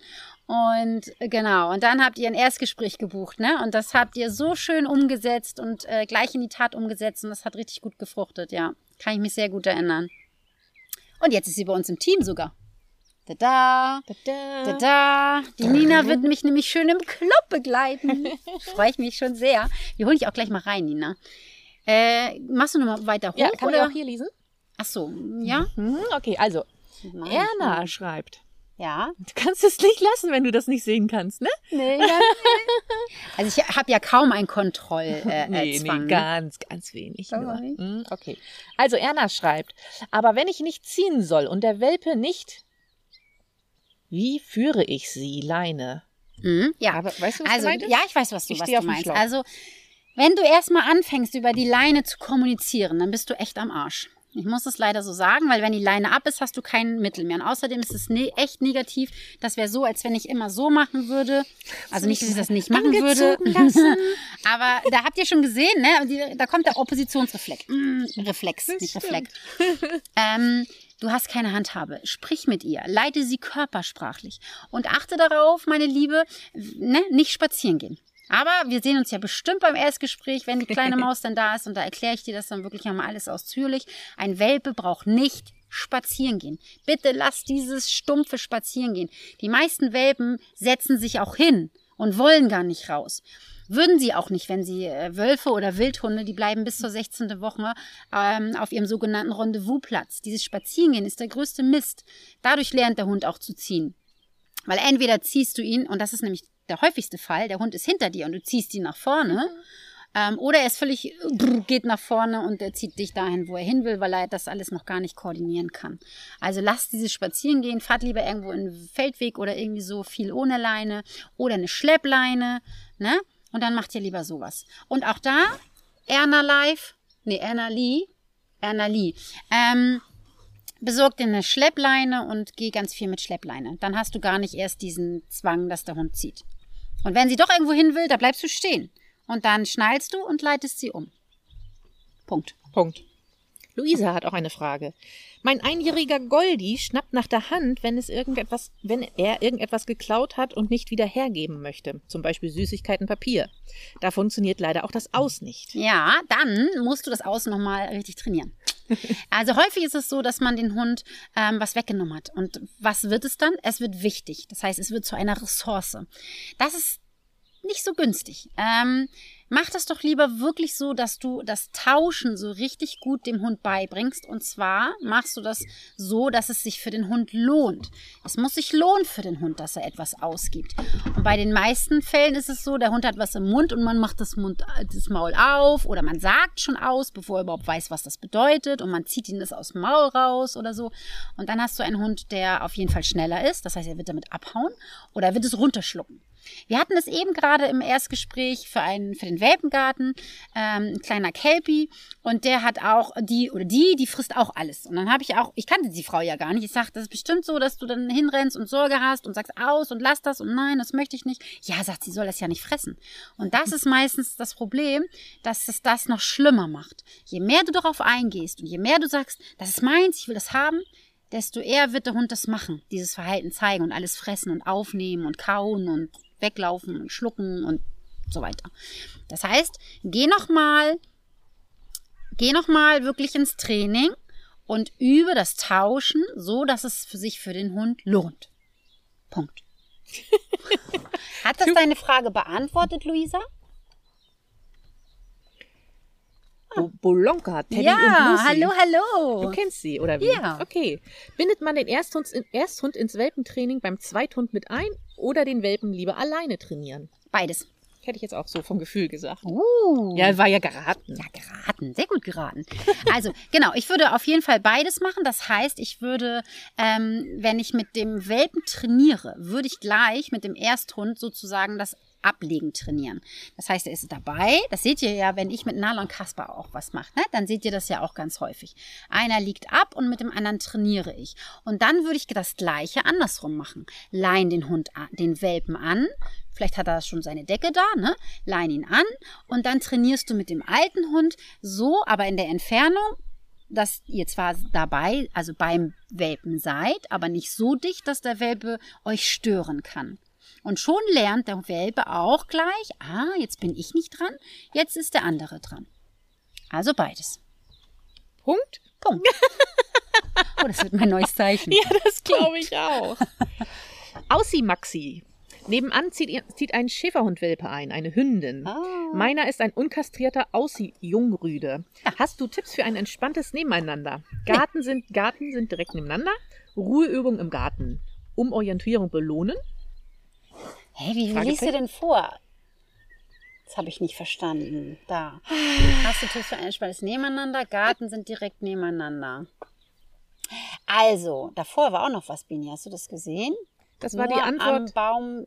[0.47, 3.61] Und äh, genau, und dann habt ihr ein Erstgespräch gebucht, ne?
[3.63, 7.25] Und das habt ihr so schön umgesetzt und äh, gleich in die Tat umgesetzt.
[7.25, 8.71] Und das hat richtig gut gefruchtet, ja.
[8.97, 10.07] Kann ich mich sehr gut erinnern.
[11.19, 12.55] Und jetzt ist sie bei uns im Team sogar.
[13.25, 14.01] Da da,
[14.63, 15.43] da da.
[15.59, 18.27] Die Nina wird mich nämlich schön im Club begleiten.
[18.61, 19.67] Freue ich mich schon sehr.
[19.97, 21.17] Die hole ich auch gleich mal rein, Nina.
[21.85, 23.37] Äh, machst du noch mal weiter hoch?
[23.37, 23.87] Ja, kann ich oder?
[23.87, 24.27] auch hier lesen?
[24.77, 25.65] Ach so, ja.
[25.75, 26.63] Mhm, okay, also.
[27.03, 28.39] Erna schreibt.
[28.77, 29.11] Ja.
[29.17, 31.49] Du kannst es nicht lassen, wenn du das nicht sehen kannst, ne?
[31.71, 32.19] Nee, ja.
[33.37, 35.31] also ich habe ja kaum einen Kontrollzwang.
[35.31, 36.07] Äh, nee, Zwang, nee, ne?
[36.07, 37.55] ganz, ganz wenig nur.
[37.55, 38.37] Mhm, Okay.
[38.77, 39.73] Also Erna schreibt,
[40.11, 42.63] aber wenn ich nicht ziehen soll und der Welpe nicht,
[44.09, 46.03] wie führe ich sie, Leine?
[46.43, 46.93] Mhm, ja.
[46.93, 47.89] Aber weißt du, was also, ist?
[47.89, 49.09] ja, ich weiß, was du, Ich was du meinst.
[49.09, 49.43] Also,
[50.15, 54.09] wenn du erstmal anfängst, über die Leine zu kommunizieren, dann bist du echt am Arsch.
[54.33, 56.99] Ich muss es leider so sagen, weil wenn die Leine ab ist, hast du kein
[56.99, 57.37] Mittel mehr.
[57.37, 59.09] Und außerdem ist es ne echt negativ.
[59.39, 61.43] Das wäre so, als wenn ich immer so machen würde.
[61.91, 63.37] Also nicht, dass ich das nicht machen würde.
[64.43, 66.35] Aber da habt ihr schon gesehen, ne?
[66.35, 67.67] Da kommt der Oppositionsreflex.
[67.67, 68.95] Mm, Reflex, nicht.
[68.95, 69.31] Reflex.
[70.15, 70.65] Ähm,
[70.99, 71.99] du hast keine Handhabe.
[72.03, 72.81] Sprich mit ihr.
[72.87, 74.39] Leite sie körpersprachlich.
[74.71, 77.97] Und achte darauf, meine Liebe, ne, nicht spazieren gehen.
[78.29, 81.67] Aber wir sehen uns ja bestimmt beim Erstgespräch, wenn die kleine Maus dann da ist.
[81.67, 83.85] Und da erkläre ich dir das dann wirklich nochmal alles ausführlich.
[84.17, 86.59] Ein Welpe braucht nicht spazieren gehen.
[86.85, 89.09] Bitte lass dieses stumpfe Spazieren gehen.
[89.41, 93.21] Die meisten Welpen setzen sich auch hin und wollen gar nicht raus.
[93.69, 97.41] Würden sie auch nicht, wenn sie äh, Wölfe oder Wildhunde, die bleiben bis zur 16.
[97.41, 97.73] Woche
[98.13, 100.21] ähm, auf ihrem sogenannten Rendezvousplatz.
[100.21, 102.05] Dieses Spazierengehen ist der größte Mist.
[102.41, 103.93] Dadurch lernt der Hund auch zu ziehen.
[104.65, 107.85] Weil entweder ziehst du ihn, und das ist nämlich der häufigste Fall, der Hund ist
[107.85, 109.49] hinter dir und du ziehst ihn nach vorne.
[110.15, 111.13] Ähm, oder er ist völlig,
[111.67, 114.47] geht nach vorne und er zieht dich dahin, wo er hin will, weil er das
[114.47, 115.99] alles noch gar nicht koordinieren kann.
[116.39, 120.31] Also lasst dieses Spazieren gehen, fahrt lieber irgendwo in den Feldweg oder irgendwie so viel
[120.31, 121.03] ohne Leine
[121.35, 122.61] oder eine Schleppleine,
[122.97, 123.19] ne?
[123.51, 124.65] Und dann macht ihr lieber sowas.
[124.87, 125.45] Und auch da,
[126.05, 128.07] Erna Live, nee, Erna Lee,
[128.59, 129.13] Erna Lee,
[129.51, 130.01] ähm,
[130.81, 133.77] besorg dir eine Schleppleine und geh ganz viel mit Schleppleine.
[133.79, 136.43] Dann hast du gar nicht erst diesen Zwang, dass der Hund zieht.
[137.03, 138.89] Und wenn sie doch irgendwo hin will, da bleibst du stehen.
[139.27, 141.11] Und dann schnallst du und leitest sie um.
[142.25, 142.55] Punkt.
[142.73, 143.03] Punkt.
[143.75, 144.93] Luisa hat auch eine Frage.
[145.43, 150.53] Mein einjähriger Goldi schnappt nach der Hand, wenn es irgendetwas, wenn er irgendetwas geklaut hat
[150.55, 152.01] und nicht wieder hergeben möchte.
[152.07, 153.49] Zum Beispiel Süßigkeiten, Papier.
[154.01, 155.75] Da funktioniert leider auch das Aus nicht.
[155.75, 158.53] Ja, dann musst du das Aus nochmal richtig trainieren.
[159.29, 161.03] Also häufig ist es so, dass man den Hund
[161.35, 162.29] ähm, was weggenommen hat.
[162.35, 163.53] Und was wird es dann?
[163.63, 164.47] Es wird wichtig.
[164.47, 165.97] Das heißt, es wird zu einer Ressource.
[166.57, 166.99] Das ist
[167.67, 168.49] nicht so günstig.
[168.57, 169.07] Ähm,
[169.49, 173.63] mach das doch lieber wirklich so, dass du das Tauschen so richtig gut dem Hund
[173.63, 174.25] beibringst.
[174.27, 175.63] Und zwar machst du das
[175.95, 177.89] so, dass es sich für den Hund lohnt.
[178.25, 180.75] Es muss sich lohnen für den Hund, dass er etwas ausgibt.
[181.15, 183.83] Und bei den meisten Fällen ist es so, der Hund hat was im Mund und
[183.83, 187.67] man macht das, Mund, das Maul auf oder man sagt schon aus, bevor er überhaupt
[187.67, 190.91] weiß, was das bedeutet und man zieht ihn das aus dem Maul raus oder so.
[191.37, 193.65] Und dann hast du einen Hund, der auf jeden Fall schneller ist.
[193.65, 194.73] Das heißt, er wird damit abhauen
[195.13, 196.21] oder er wird es runterschlucken.
[196.67, 200.13] Wir hatten es eben gerade im Erstgespräch für einen, für den Welpengarten,
[200.55, 201.89] ähm, ein kleiner Kelpie
[202.21, 204.85] und der hat auch die oder die, die frisst auch alles.
[204.85, 206.63] Und dann habe ich auch, ich kannte die Frau ja gar nicht.
[206.63, 209.53] Ich sagte, das ist bestimmt so, dass du dann hinrennst und Sorge hast und sagst
[209.57, 211.43] aus und lass das und nein, das möchte ich nicht.
[211.63, 212.97] Ja, sagt sie, soll das ja nicht fressen.
[213.37, 215.03] Und das ist meistens das Problem,
[215.43, 217.03] dass es das noch schlimmer macht.
[217.25, 220.35] Je mehr du darauf eingehst und je mehr du sagst, das ist meins, ich will
[220.35, 220.81] das haben,
[221.31, 225.25] desto eher wird der Hund das machen, dieses Verhalten zeigen und alles fressen und aufnehmen
[225.25, 227.81] und kauen und weglaufen und schlucken und
[228.29, 228.69] so weiter.
[229.29, 230.99] Das heißt, geh noch mal,
[232.37, 234.11] geh noch mal wirklich ins Training
[234.65, 238.51] und übe das Tauschen, so dass es für sich für den Hund lohnt.
[239.29, 239.63] Punkt.
[241.43, 243.39] Hat das deine Frage beantwortet, Luisa?
[247.01, 248.43] Bolonka, Teddy ja, und Lucy.
[248.45, 249.41] hallo, hallo.
[249.43, 250.27] Du kennst sie, oder wie?
[250.27, 250.59] Ja.
[250.61, 251.01] Okay.
[251.35, 256.17] Bindet man den Ersthund, Ersthund ins Welpentraining beim Zweithund mit ein oder den Welpen lieber
[256.17, 257.09] alleine trainieren?
[257.31, 257.67] Beides.
[258.07, 259.43] Hätte ich jetzt auch so vom Gefühl gesagt.
[259.43, 260.15] Uh.
[260.15, 261.15] Ja, war ja geraten.
[261.17, 262.65] Ja, geraten, sehr gut geraten.
[263.13, 265.25] Also, genau, ich würde auf jeden Fall beides machen.
[265.25, 266.41] Das heißt, ich würde,
[266.77, 271.97] ähm, wenn ich mit dem Welpen trainiere, würde ich gleich mit dem Ersthund sozusagen das
[272.21, 273.21] Ablegen trainieren.
[273.55, 274.59] Das heißt, er ist dabei.
[274.69, 277.11] Das seht ihr ja, wenn ich mit Nala und Kasper auch was mache.
[277.15, 277.23] Ne?
[277.31, 278.75] Dann seht ihr das ja auch ganz häufig.
[279.09, 281.35] Einer liegt ab und mit dem anderen trainiere ich.
[281.63, 283.85] Und dann würde ich das Gleiche andersrum machen.
[284.11, 286.07] Leihen den Hund, an, den Welpen an.
[286.51, 288.15] Vielleicht hat er schon seine Decke da, ne?
[288.45, 289.05] Leihen ihn an
[289.47, 293.15] und dann trainierst du mit dem alten Hund so, aber in der Entfernung,
[293.69, 298.79] dass ihr zwar dabei, also beim Welpen seid, aber nicht so dicht, dass der Welpe
[299.05, 300.17] euch stören kann.
[300.63, 304.35] Und schon lernt der Welpe auch gleich, ah, jetzt bin ich nicht dran,
[304.73, 305.87] jetzt ist der andere dran.
[306.69, 307.39] Also beides.
[308.43, 308.81] Punkt?
[308.99, 309.27] Punkt.
[310.63, 311.71] Oh, das wird mein neues Zeichen.
[311.71, 313.15] Ja, das glaube ich auch.
[314.29, 315.23] Aussie Maxi.
[315.67, 318.65] Nebenan zieht, zieht ein Schäferhundwelpe ein, eine Hündin.
[318.65, 319.11] Ah.
[319.13, 321.83] Meiner ist ein unkastrierter Aussie-Jungrüde.
[322.17, 324.23] Hast du Tipps für ein entspanntes Nebeneinander?
[324.45, 326.31] Garten sind, Garten sind direkt nebeneinander.
[326.75, 328.01] Ruheübung im Garten.
[328.35, 329.57] Umorientierung belohnen.
[330.99, 332.39] Hä, wie liest du denn vor?
[333.65, 334.97] Das habe ich nicht verstanden.
[335.07, 335.41] Da.
[336.03, 337.65] Hast du Tipps für ein entspanntes Nebeneinander?
[337.65, 339.45] Garten sind direkt nebeneinander.
[340.87, 342.69] Also, davor war auch noch was, Bini.
[342.71, 343.53] Hast du das gesehen?
[343.99, 344.69] Das war nur die Antwort.
[344.69, 345.45] Am Baum,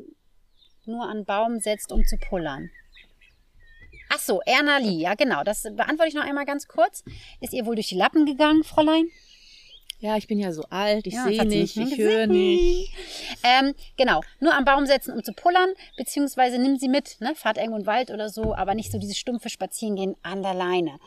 [0.85, 2.71] nur an Baum setzt, um zu pullern.
[4.11, 5.43] Ach so, Erna Lee, ja genau.
[5.43, 7.03] Das beantworte ich noch einmal ganz kurz.
[7.41, 9.09] Ist ihr wohl durch die Lappen gegangen, Fräulein?
[10.01, 12.93] Ja, ich bin ja so alt, ich Ja, sehe nicht, mehr ich höre nicht.
[13.43, 17.35] Ähm, genau, nur am Baum setzen, um zu pullern, beziehungsweise nimm sie mit, ne?
[17.35, 20.55] fahrt irgendwo in den Wald oder so, aber nicht so dieses stumpfe Spazierengehen an der
[20.55, 20.99] Leine.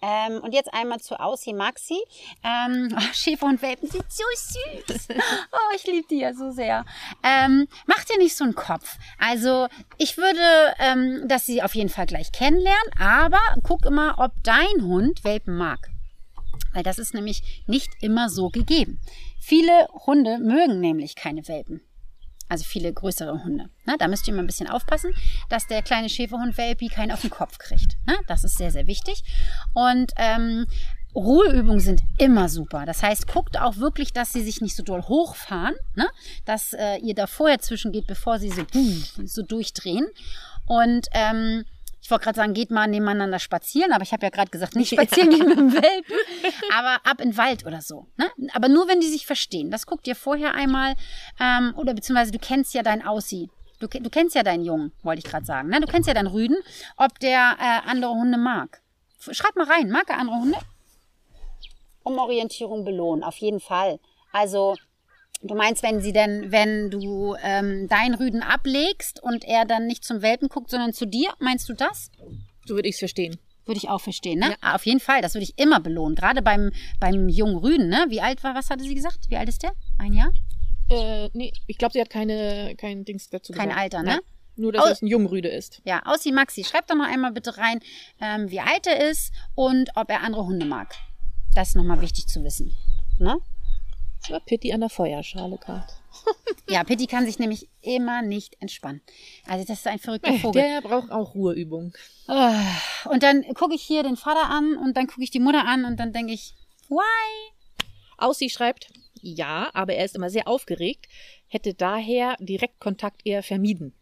[0.00, 1.98] Ähm, und jetzt einmal zu Aussie Maxi.
[2.44, 5.08] Ähm, oh, Schäfer und Welpen sind so süß.
[5.52, 6.84] Oh, ich liebe die ja so sehr.
[7.22, 8.96] Ähm, mach dir nicht so einen Kopf.
[9.18, 9.66] Also
[9.98, 14.82] ich würde, ähm, dass sie auf jeden Fall gleich kennenlernen, aber guck immer, ob dein
[14.82, 15.90] Hund Welpen mag.
[16.72, 19.00] Weil das ist nämlich nicht immer so gegeben.
[19.40, 21.80] Viele Hunde mögen nämlich keine Welpen.
[22.48, 23.68] Also viele größere Hunde.
[23.84, 23.96] Ne?
[23.98, 25.12] Da müsst ihr immer ein bisschen aufpassen,
[25.50, 27.96] dass der kleine Schäferhund Welpi keinen auf den Kopf kriegt.
[28.06, 28.16] Ne?
[28.26, 29.22] Das ist sehr, sehr wichtig.
[29.74, 30.66] Und ähm,
[31.14, 32.86] Ruheübungen sind immer super.
[32.86, 36.08] Das heißt, guckt auch wirklich, dass sie sich nicht so doll hochfahren, ne?
[36.46, 38.62] dass äh, ihr da vorher zwischengeht, bevor sie so,
[39.24, 40.06] so durchdrehen.
[40.66, 41.64] Und ähm,
[42.08, 44.88] ich wollte gerade sagen, geht mal nebeneinander spazieren, aber ich habe ja gerade gesagt, nicht
[44.94, 46.16] spazieren gehen mit dem Welpen,
[46.74, 48.06] aber ab in den Wald oder so.
[48.16, 48.30] Ne?
[48.54, 49.70] Aber nur, wenn die sich verstehen.
[49.70, 50.94] Das guckt ihr vorher einmal,
[51.38, 53.50] ähm, oder beziehungsweise du kennst ja deinen Aussie.
[53.78, 55.68] Du, du kennst ja deinen Jungen, wollte ich gerade sagen.
[55.68, 55.82] Ne?
[55.82, 56.56] Du kennst ja deinen Rüden,
[56.96, 58.80] ob der äh, andere Hunde mag.
[59.30, 60.58] Schreib mal rein, mag er andere Hunde?
[62.04, 64.00] Umorientierung belohnen, auf jeden Fall.
[64.32, 64.76] Also
[65.40, 70.04] Du meinst, wenn sie denn, wenn du ähm, deinen Rüden ablegst und er dann nicht
[70.04, 72.10] zum Welpen guckt, sondern zu dir, meinst du das?
[72.66, 73.38] So würde ich es verstehen.
[73.64, 74.50] Würde ich auch verstehen, ne?
[74.50, 74.56] Ja.
[74.60, 76.16] Ah, auf jeden Fall, das würde ich immer belohnen.
[76.16, 78.06] Gerade beim, beim jungen Rüden, ne?
[78.08, 79.26] Wie alt war, was hatte sie gesagt?
[79.28, 79.72] Wie alt ist der?
[79.98, 80.32] Ein Jahr?
[80.90, 83.82] Äh, nee, ich glaube, sie hat keine, kein Dings dazu Kein gesagt.
[83.82, 84.10] Alter, ne?
[84.10, 84.20] Nein.
[84.56, 85.80] Nur, dass es ein Jungrüde ist.
[85.84, 87.78] Ja, Aussie Maxi, schreib doch noch einmal bitte rein,
[88.20, 90.96] ähm, wie alt er ist und ob er andere Hunde mag.
[91.54, 92.76] Das ist nochmal wichtig zu wissen.
[93.20, 93.36] Ne?
[94.30, 95.86] War Pitti an der Feuerschale gerade.
[96.70, 99.00] Ja, Pitti kann sich nämlich immer nicht entspannen.
[99.46, 100.60] Also das ist ein verrückter Vogel.
[100.60, 101.94] Der braucht auch Ruheübung.
[102.28, 105.64] Oh, Und dann gucke ich hier den Vater an und dann gucke ich die Mutter
[105.66, 106.54] an und dann denke ich,
[106.90, 107.52] why?
[108.18, 111.06] Aussie schreibt, ja, aber er ist immer sehr aufgeregt,
[111.46, 113.94] hätte daher Direktkontakt eher vermieden.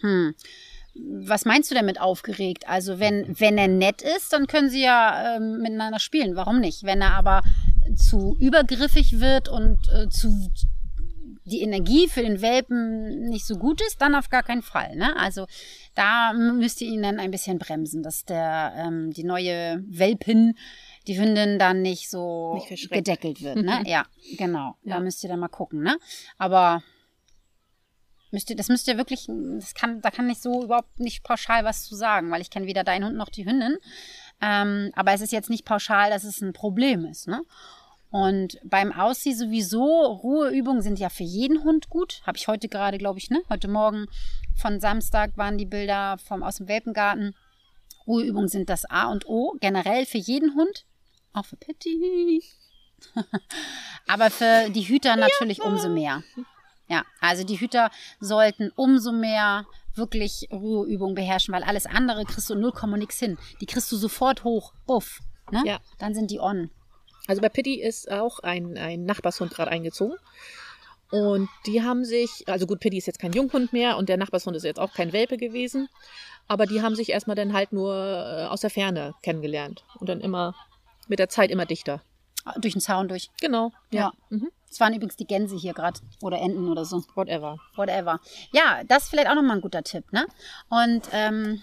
[0.00, 0.34] Hm.
[0.94, 2.68] Was meinst du denn mit aufgeregt?
[2.68, 6.36] Also wenn, wenn er nett ist, dann können sie ja ähm, miteinander spielen.
[6.36, 6.84] Warum nicht?
[6.84, 7.42] Wenn er aber
[7.96, 10.50] zu übergriffig wird und äh, zu
[11.44, 14.94] die Energie für den Welpen nicht so gut ist, dann auf gar keinen Fall.
[14.96, 15.16] Ne?
[15.16, 15.46] Also
[15.94, 20.54] da müsst ihr ihn dann ein bisschen bremsen, dass der ähm, die neue Welpin,
[21.08, 23.56] die Hündin dann nicht so Nicht gedeckelt wird.
[23.56, 23.82] Ne?
[23.86, 24.06] ja,
[24.38, 24.76] genau.
[24.84, 24.94] Ja.
[24.94, 25.82] Da müsst ihr dann mal gucken.
[25.82, 25.96] Ne?
[26.38, 26.82] Aber
[28.32, 31.64] müsst ihr, das müsst ihr wirklich, das kann, da kann ich so überhaupt nicht pauschal
[31.64, 33.76] was zu sagen, weil ich kenne weder deinen Hund noch die Hündin.
[34.40, 37.28] Ähm, aber es ist jetzt nicht pauschal, dass es ein Problem ist.
[37.28, 37.42] Ne?
[38.10, 42.20] Und beim Aussie sowieso, Ruheübungen sind ja für jeden Hund gut.
[42.26, 43.42] Habe ich heute gerade, glaube ich, ne?
[43.48, 44.06] Heute Morgen
[44.54, 47.34] von Samstag waren die Bilder vom, aus dem Welpengarten.
[48.06, 50.84] Ruheübungen sind das A und O, generell für jeden Hund.
[51.32, 52.42] Auch für Pitti.
[54.06, 56.22] Aber für die Hüter natürlich umso mehr.
[56.92, 62.54] Ja, also die Hüter sollten umso mehr wirklich Ruheübungen beherrschen, weil alles andere kriegst du
[62.54, 63.38] 0, nix hin.
[63.62, 64.74] Die kriegst du sofort hoch.
[64.86, 65.20] Buff.
[65.50, 65.62] Ne?
[65.64, 65.80] Ja.
[65.98, 66.70] Dann sind die on.
[67.26, 70.18] Also bei Pitti ist auch ein, ein Nachbarshund gerade eingezogen.
[71.10, 74.54] Und die haben sich, also gut, Pitti ist jetzt kein Junghund mehr und der Nachbarshund
[74.54, 75.88] ist jetzt auch kein Welpe gewesen.
[76.46, 79.82] Aber die haben sich erstmal dann halt nur äh, aus der Ferne kennengelernt.
[79.98, 80.54] Und dann immer
[81.08, 82.02] mit der Zeit immer dichter.
[82.58, 83.30] Durch den Zaun durch.
[83.40, 83.72] Genau.
[83.90, 84.12] Ja.
[84.30, 84.50] Mhm.
[84.68, 86.00] Das waren übrigens die Gänse hier gerade.
[86.22, 87.04] Oder Enten oder so.
[87.14, 87.58] Whatever.
[87.76, 88.20] Whatever.
[88.52, 90.26] Ja, das ist vielleicht auch nochmal ein guter Tipp, ne?
[90.70, 91.60] Und ähm,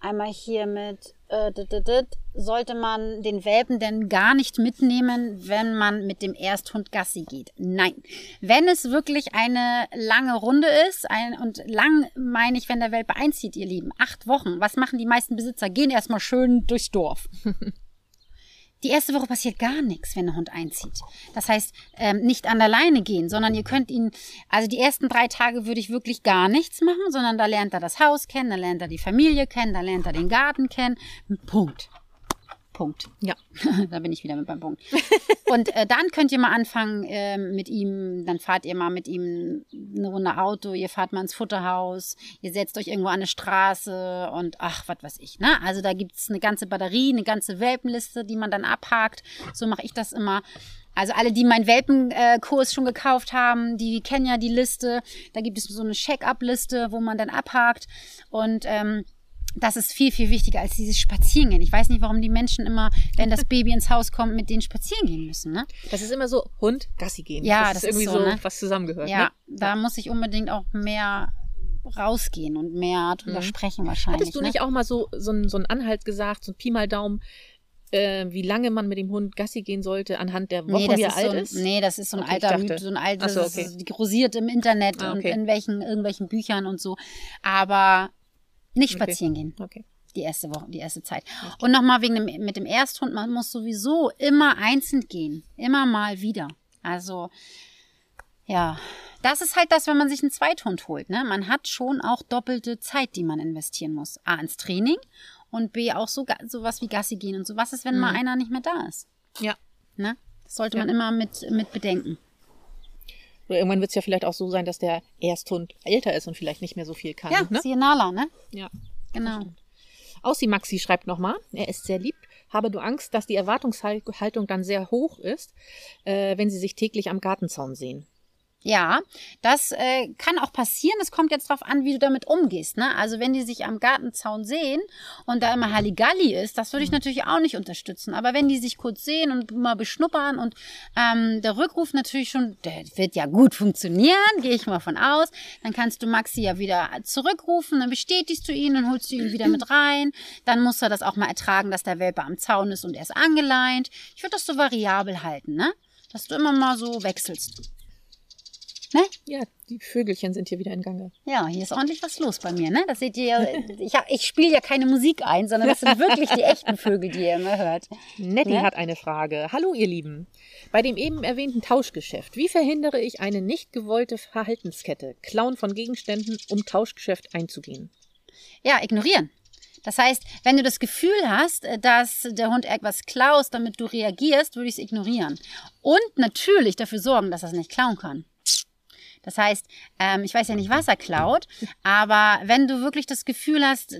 [0.00, 5.48] einmal hier mit äh, dit, dit, dit, sollte man den Welpen denn gar nicht mitnehmen,
[5.48, 7.52] wenn man mit dem Ersthund Gassi geht.
[7.56, 7.94] Nein.
[8.42, 13.16] Wenn es wirklich eine lange Runde ist, ein, und lang meine ich, wenn der Welpe
[13.16, 15.70] einzieht, ihr Lieben, acht Wochen, was machen die meisten Besitzer?
[15.70, 17.26] Gehen erstmal schön durchs Dorf.
[18.82, 21.00] Die erste Woche passiert gar nichts, wenn der Hund einzieht.
[21.34, 24.10] Das heißt, ähm, nicht an der Leine gehen, sondern ihr könnt ihn,
[24.48, 27.80] also die ersten drei Tage würde ich wirklich gar nichts machen, sondern da lernt er
[27.80, 30.96] das Haus kennen, da lernt er die Familie kennen, da lernt er den Garten kennen.
[31.46, 31.88] Punkt.
[32.76, 33.08] Punkt.
[33.22, 33.34] Ja.
[33.90, 34.82] da bin ich wieder mit beim Punkt.
[35.46, 39.08] Und äh, dann könnt ihr mal anfangen ähm, mit ihm, dann fahrt ihr mal mit
[39.08, 39.64] ihm
[39.96, 44.30] eine Runde Auto, ihr fahrt mal ins Futterhaus, ihr setzt euch irgendwo an eine Straße
[44.30, 45.38] und ach, was weiß ich.
[45.38, 45.48] Ne?
[45.64, 49.22] Also da gibt's eine ganze Batterie, eine ganze Welpenliste, die man dann abhakt.
[49.54, 50.42] So mache ich das immer.
[50.94, 55.00] Also alle, die meinen Welpenkurs schon gekauft haben, die kennen ja die Liste.
[55.32, 57.86] Da gibt es so eine Check-up-Liste, wo man dann abhakt.
[58.28, 59.04] Und ähm,
[59.58, 61.62] das ist viel, viel wichtiger als dieses Spazierengehen.
[61.62, 64.60] Ich weiß nicht, warum die Menschen immer, wenn das Baby ins Haus kommt, mit denen
[64.60, 65.52] spazieren gehen müssen.
[65.52, 65.66] Ne?
[65.90, 67.44] Das ist immer so, Hund, Gassi gehen.
[67.44, 68.38] Ja, das, das ist irgendwie ist so, so, ne?
[68.42, 69.08] was zusammengehört.
[69.08, 69.56] Ja, Ne?
[69.58, 71.32] da muss ich unbedingt auch mehr
[71.96, 73.44] rausgehen und mehr drüber Mhm.
[73.44, 74.20] sprechen wahrscheinlich.
[74.22, 74.48] Hattest du ne?
[74.48, 77.22] nicht auch mal so, so, einen, so einen Anhalt gesagt, so ein Pi mal Daumen,
[77.92, 80.96] äh, wie lange man mit dem Hund Gassi gehen sollte, anhand der Woche, Nee, das
[80.98, 81.54] wie er ist alt so ein, ist?
[81.54, 83.84] Nee, das ist so ein Okay, alter dachte- Myth, so ein altes, so, das okay.
[83.92, 85.30] kursiert im Internet Ah, und okay.
[85.30, 86.96] in welchen, irgendwelchen Büchern und so.
[87.42, 88.10] Aber
[88.76, 89.04] nicht Okay.
[89.04, 89.54] spazieren gehen.
[89.60, 89.84] Okay.
[90.14, 91.24] Die erste Woche, die erste Zeit.
[91.60, 95.42] Und nochmal wegen dem, mit dem Ersthund, man muss sowieso immer einzeln gehen.
[95.56, 96.48] Immer mal wieder.
[96.82, 97.30] Also,
[98.46, 98.78] ja.
[99.22, 101.10] Das ist halt das, wenn man sich einen Zweithund holt.
[101.10, 101.24] Ne?
[101.24, 104.18] Man hat schon auch doppelte Zeit, die man investieren muss.
[104.24, 104.96] A, ins Training
[105.50, 107.56] und B, auch so, sowas wie Gassi gehen und so.
[107.56, 109.08] Was ist, wenn mal einer nicht mehr da ist?
[109.40, 109.56] Ja.
[109.96, 110.16] Ne?
[110.44, 110.84] Das sollte Ja.
[110.84, 112.18] man immer mit, mit bedenken.
[113.48, 116.36] Oder irgendwann wird es ja vielleicht auch so sein, dass der Ersthund älter ist und
[116.36, 117.32] vielleicht nicht mehr so viel kann.
[117.32, 117.60] Ja, ne?
[117.62, 118.26] siehe Nala, ne?
[118.50, 118.70] ja.
[119.12, 119.40] Genau.
[120.22, 122.16] Aussie Maxi schreibt nochmal, er ist sehr lieb,
[122.50, 125.54] habe du Angst, dass die Erwartungshaltung dann sehr hoch ist,
[126.04, 128.06] äh, wenn sie sich täglich am Gartenzaun sehen.
[128.66, 128.98] Ja,
[129.42, 130.98] das äh, kann auch passieren.
[131.00, 132.76] Es kommt jetzt darauf an, wie du damit umgehst.
[132.76, 132.96] Ne?
[132.96, 134.80] Also wenn die sich am Gartenzaun sehen
[135.24, 138.12] und da immer Halligalli ist, das würde ich natürlich auch nicht unterstützen.
[138.12, 140.56] Aber wenn die sich kurz sehen und mal beschnuppern und
[140.96, 145.28] ähm, der Rückruf natürlich schon, der wird ja gut funktionieren, gehe ich mal von aus,
[145.62, 149.30] dann kannst du Maxi ja wieder zurückrufen, dann bestätigst du ihn und holst du ihn
[149.30, 150.10] wieder mit rein.
[150.44, 153.02] Dann muss er das auch mal ertragen, dass der Welpe am Zaun ist und er
[153.02, 153.90] ist angeleint.
[154.16, 155.72] Ich würde das so variabel halten, ne?
[156.12, 157.75] Dass du immer mal so wechselst.
[158.92, 159.02] Ne?
[159.24, 161.10] Ja, die Vögelchen sind hier wieder in Gange.
[161.24, 162.84] Ja, hier ist ordentlich was los bei mir, ne?
[162.86, 163.46] Das seht ihr ja.
[163.78, 167.20] Ich, ich spiele ja keine Musik ein, sondern das sind wirklich die echten Vögel, die
[167.20, 167.88] ihr immer hört.
[168.18, 168.62] Nettie Ne?
[168.62, 169.48] hat eine Frage.
[169.52, 170.26] Hallo ihr Lieben.
[170.70, 176.38] Bei dem eben erwähnten Tauschgeschäft, wie verhindere ich eine nicht gewollte Verhaltenskette, Klauen von Gegenständen,
[176.50, 177.90] um Tauschgeschäft einzugehen?
[178.62, 179.30] Ja, ignorieren.
[179.82, 183.84] Das heißt, wenn du das Gefühl hast, äh, dass der Hund etwas klaust, damit du
[183.84, 185.38] reagierst, würde ich es ignorieren.
[185.80, 188.24] Und natürlich dafür sorgen, dass er es nicht klauen kann.
[189.26, 189.66] Das heißt,
[189.98, 191.46] ähm, ich weiß ja nicht, was er klaut,
[191.82, 193.94] aber wenn du wirklich das Gefühl hast,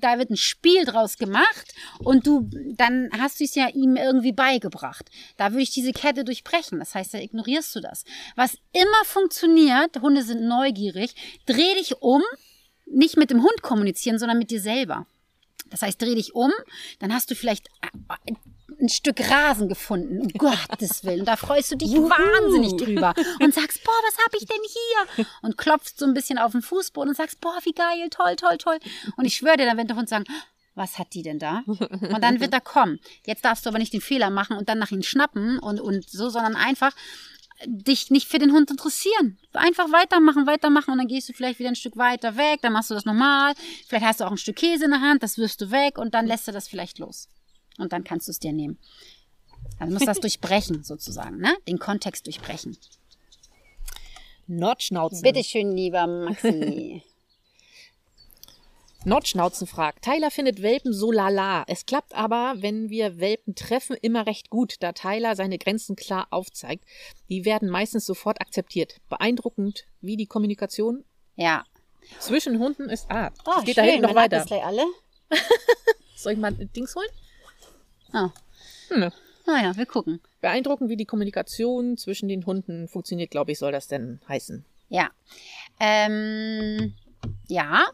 [0.00, 4.32] da wird ein Spiel draus gemacht und du, dann hast du es ja ihm irgendwie
[4.32, 5.10] beigebracht.
[5.36, 6.80] Da würde ich diese Kette durchbrechen.
[6.80, 8.04] Das heißt, da ignorierst du das.
[8.36, 11.14] Was immer funktioniert, Hunde sind neugierig,
[11.46, 12.22] dreh dich um,
[12.86, 15.06] nicht mit dem Hund kommunizieren, sondern mit dir selber.
[15.70, 16.52] Das heißt, dreh dich um,
[16.98, 17.68] dann hast du vielleicht
[18.26, 18.34] äh,
[18.82, 21.24] ein Stück Rasen gefunden, um Gottes Willen.
[21.24, 24.58] Da freust du dich wahnsinnig drüber und sagst, boah, was hab ich denn
[25.16, 25.26] hier?
[25.42, 28.58] Und klopfst so ein bisschen auf den Fußboden und sagst, boah, wie geil, toll, toll,
[28.58, 28.78] toll.
[29.16, 30.24] Und ich schwöre dir, dann wird der Hund sagen,
[30.74, 31.62] was hat die denn da?
[31.66, 32.98] Und dann wird er kommen.
[33.26, 36.08] Jetzt darfst du aber nicht den Fehler machen und dann nach ihm schnappen und, und
[36.08, 36.92] so, sondern einfach
[37.66, 39.38] dich nicht für den Hund interessieren.
[39.52, 42.90] Einfach weitermachen, weitermachen und dann gehst du vielleicht wieder ein Stück weiter weg, dann machst
[42.90, 43.54] du das nochmal.
[43.86, 46.14] Vielleicht hast du auch ein Stück Käse in der Hand, das wirfst du weg und
[46.14, 47.28] dann lässt du das vielleicht los.
[47.78, 48.78] Und dann kannst du es dir nehmen.
[49.78, 51.56] Also du musst das durchbrechen sozusagen, ne?
[51.68, 52.76] Den Kontext durchbrechen.
[54.46, 55.22] Nordschnauzen.
[55.44, 57.02] schön, lieber Maxi.
[59.04, 60.04] Nordschnauzen fragt.
[60.04, 61.64] Tyler findet Welpen so lala.
[61.66, 66.28] Es klappt aber, wenn wir Welpen treffen, immer recht gut, da Tyler seine Grenzen klar
[66.30, 66.84] aufzeigt.
[67.28, 69.00] Die werden meistens sofort akzeptiert.
[69.08, 71.04] Beeindruckend, wie die Kommunikation
[71.34, 71.64] ja.
[72.20, 73.10] zwischen Hunden ist.
[73.10, 74.44] Ah, Oh, es geht da hinten noch weiter.
[74.64, 74.84] alle.
[76.16, 77.08] Soll ich mal Dings holen?
[78.14, 78.28] Oh.
[78.88, 79.10] Hm.
[79.46, 80.20] Naja, wir gucken.
[80.40, 84.64] Beeindruckend, wie die Kommunikation zwischen den Hunden funktioniert, glaube ich, soll das denn heißen.
[84.88, 85.10] Ja.
[85.80, 86.94] Ähm,
[87.48, 87.84] ja.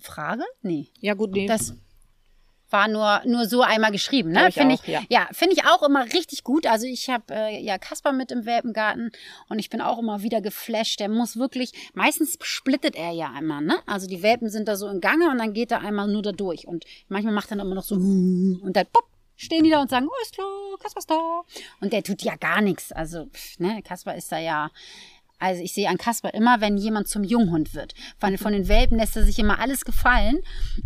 [0.00, 0.44] Frage?
[0.62, 0.88] Nee.
[1.00, 1.46] Ja, gut, nee.
[1.46, 1.74] Das
[2.72, 4.50] war nur, nur so einmal geschrieben, ne?
[4.50, 5.02] Finde auch, ich, ja.
[5.08, 6.66] ja, finde ich auch immer richtig gut.
[6.66, 9.10] Also ich habe äh, ja Kasper mit im Welpengarten
[9.48, 11.00] und ich bin auch immer wieder geflasht.
[11.00, 13.76] Der muss wirklich, meistens splittet er ja einmal, ne?
[13.86, 16.32] Also die Welpen sind da so im Gange und dann geht er einmal nur da
[16.32, 19.04] durch und manchmal macht er dann immer noch so und dann pop,
[19.36, 20.46] stehen die da und sagen, oh, ist klar,
[20.80, 21.42] Kasper ist da.
[21.80, 22.92] Und der tut ja gar nichts.
[22.92, 23.26] Also,
[23.58, 24.70] ne, Kasper ist da ja,
[25.42, 27.94] also ich sehe an Kasper immer, wenn jemand zum Junghund wird.
[28.18, 30.38] Von, von den Welpen lässt er sich immer alles gefallen.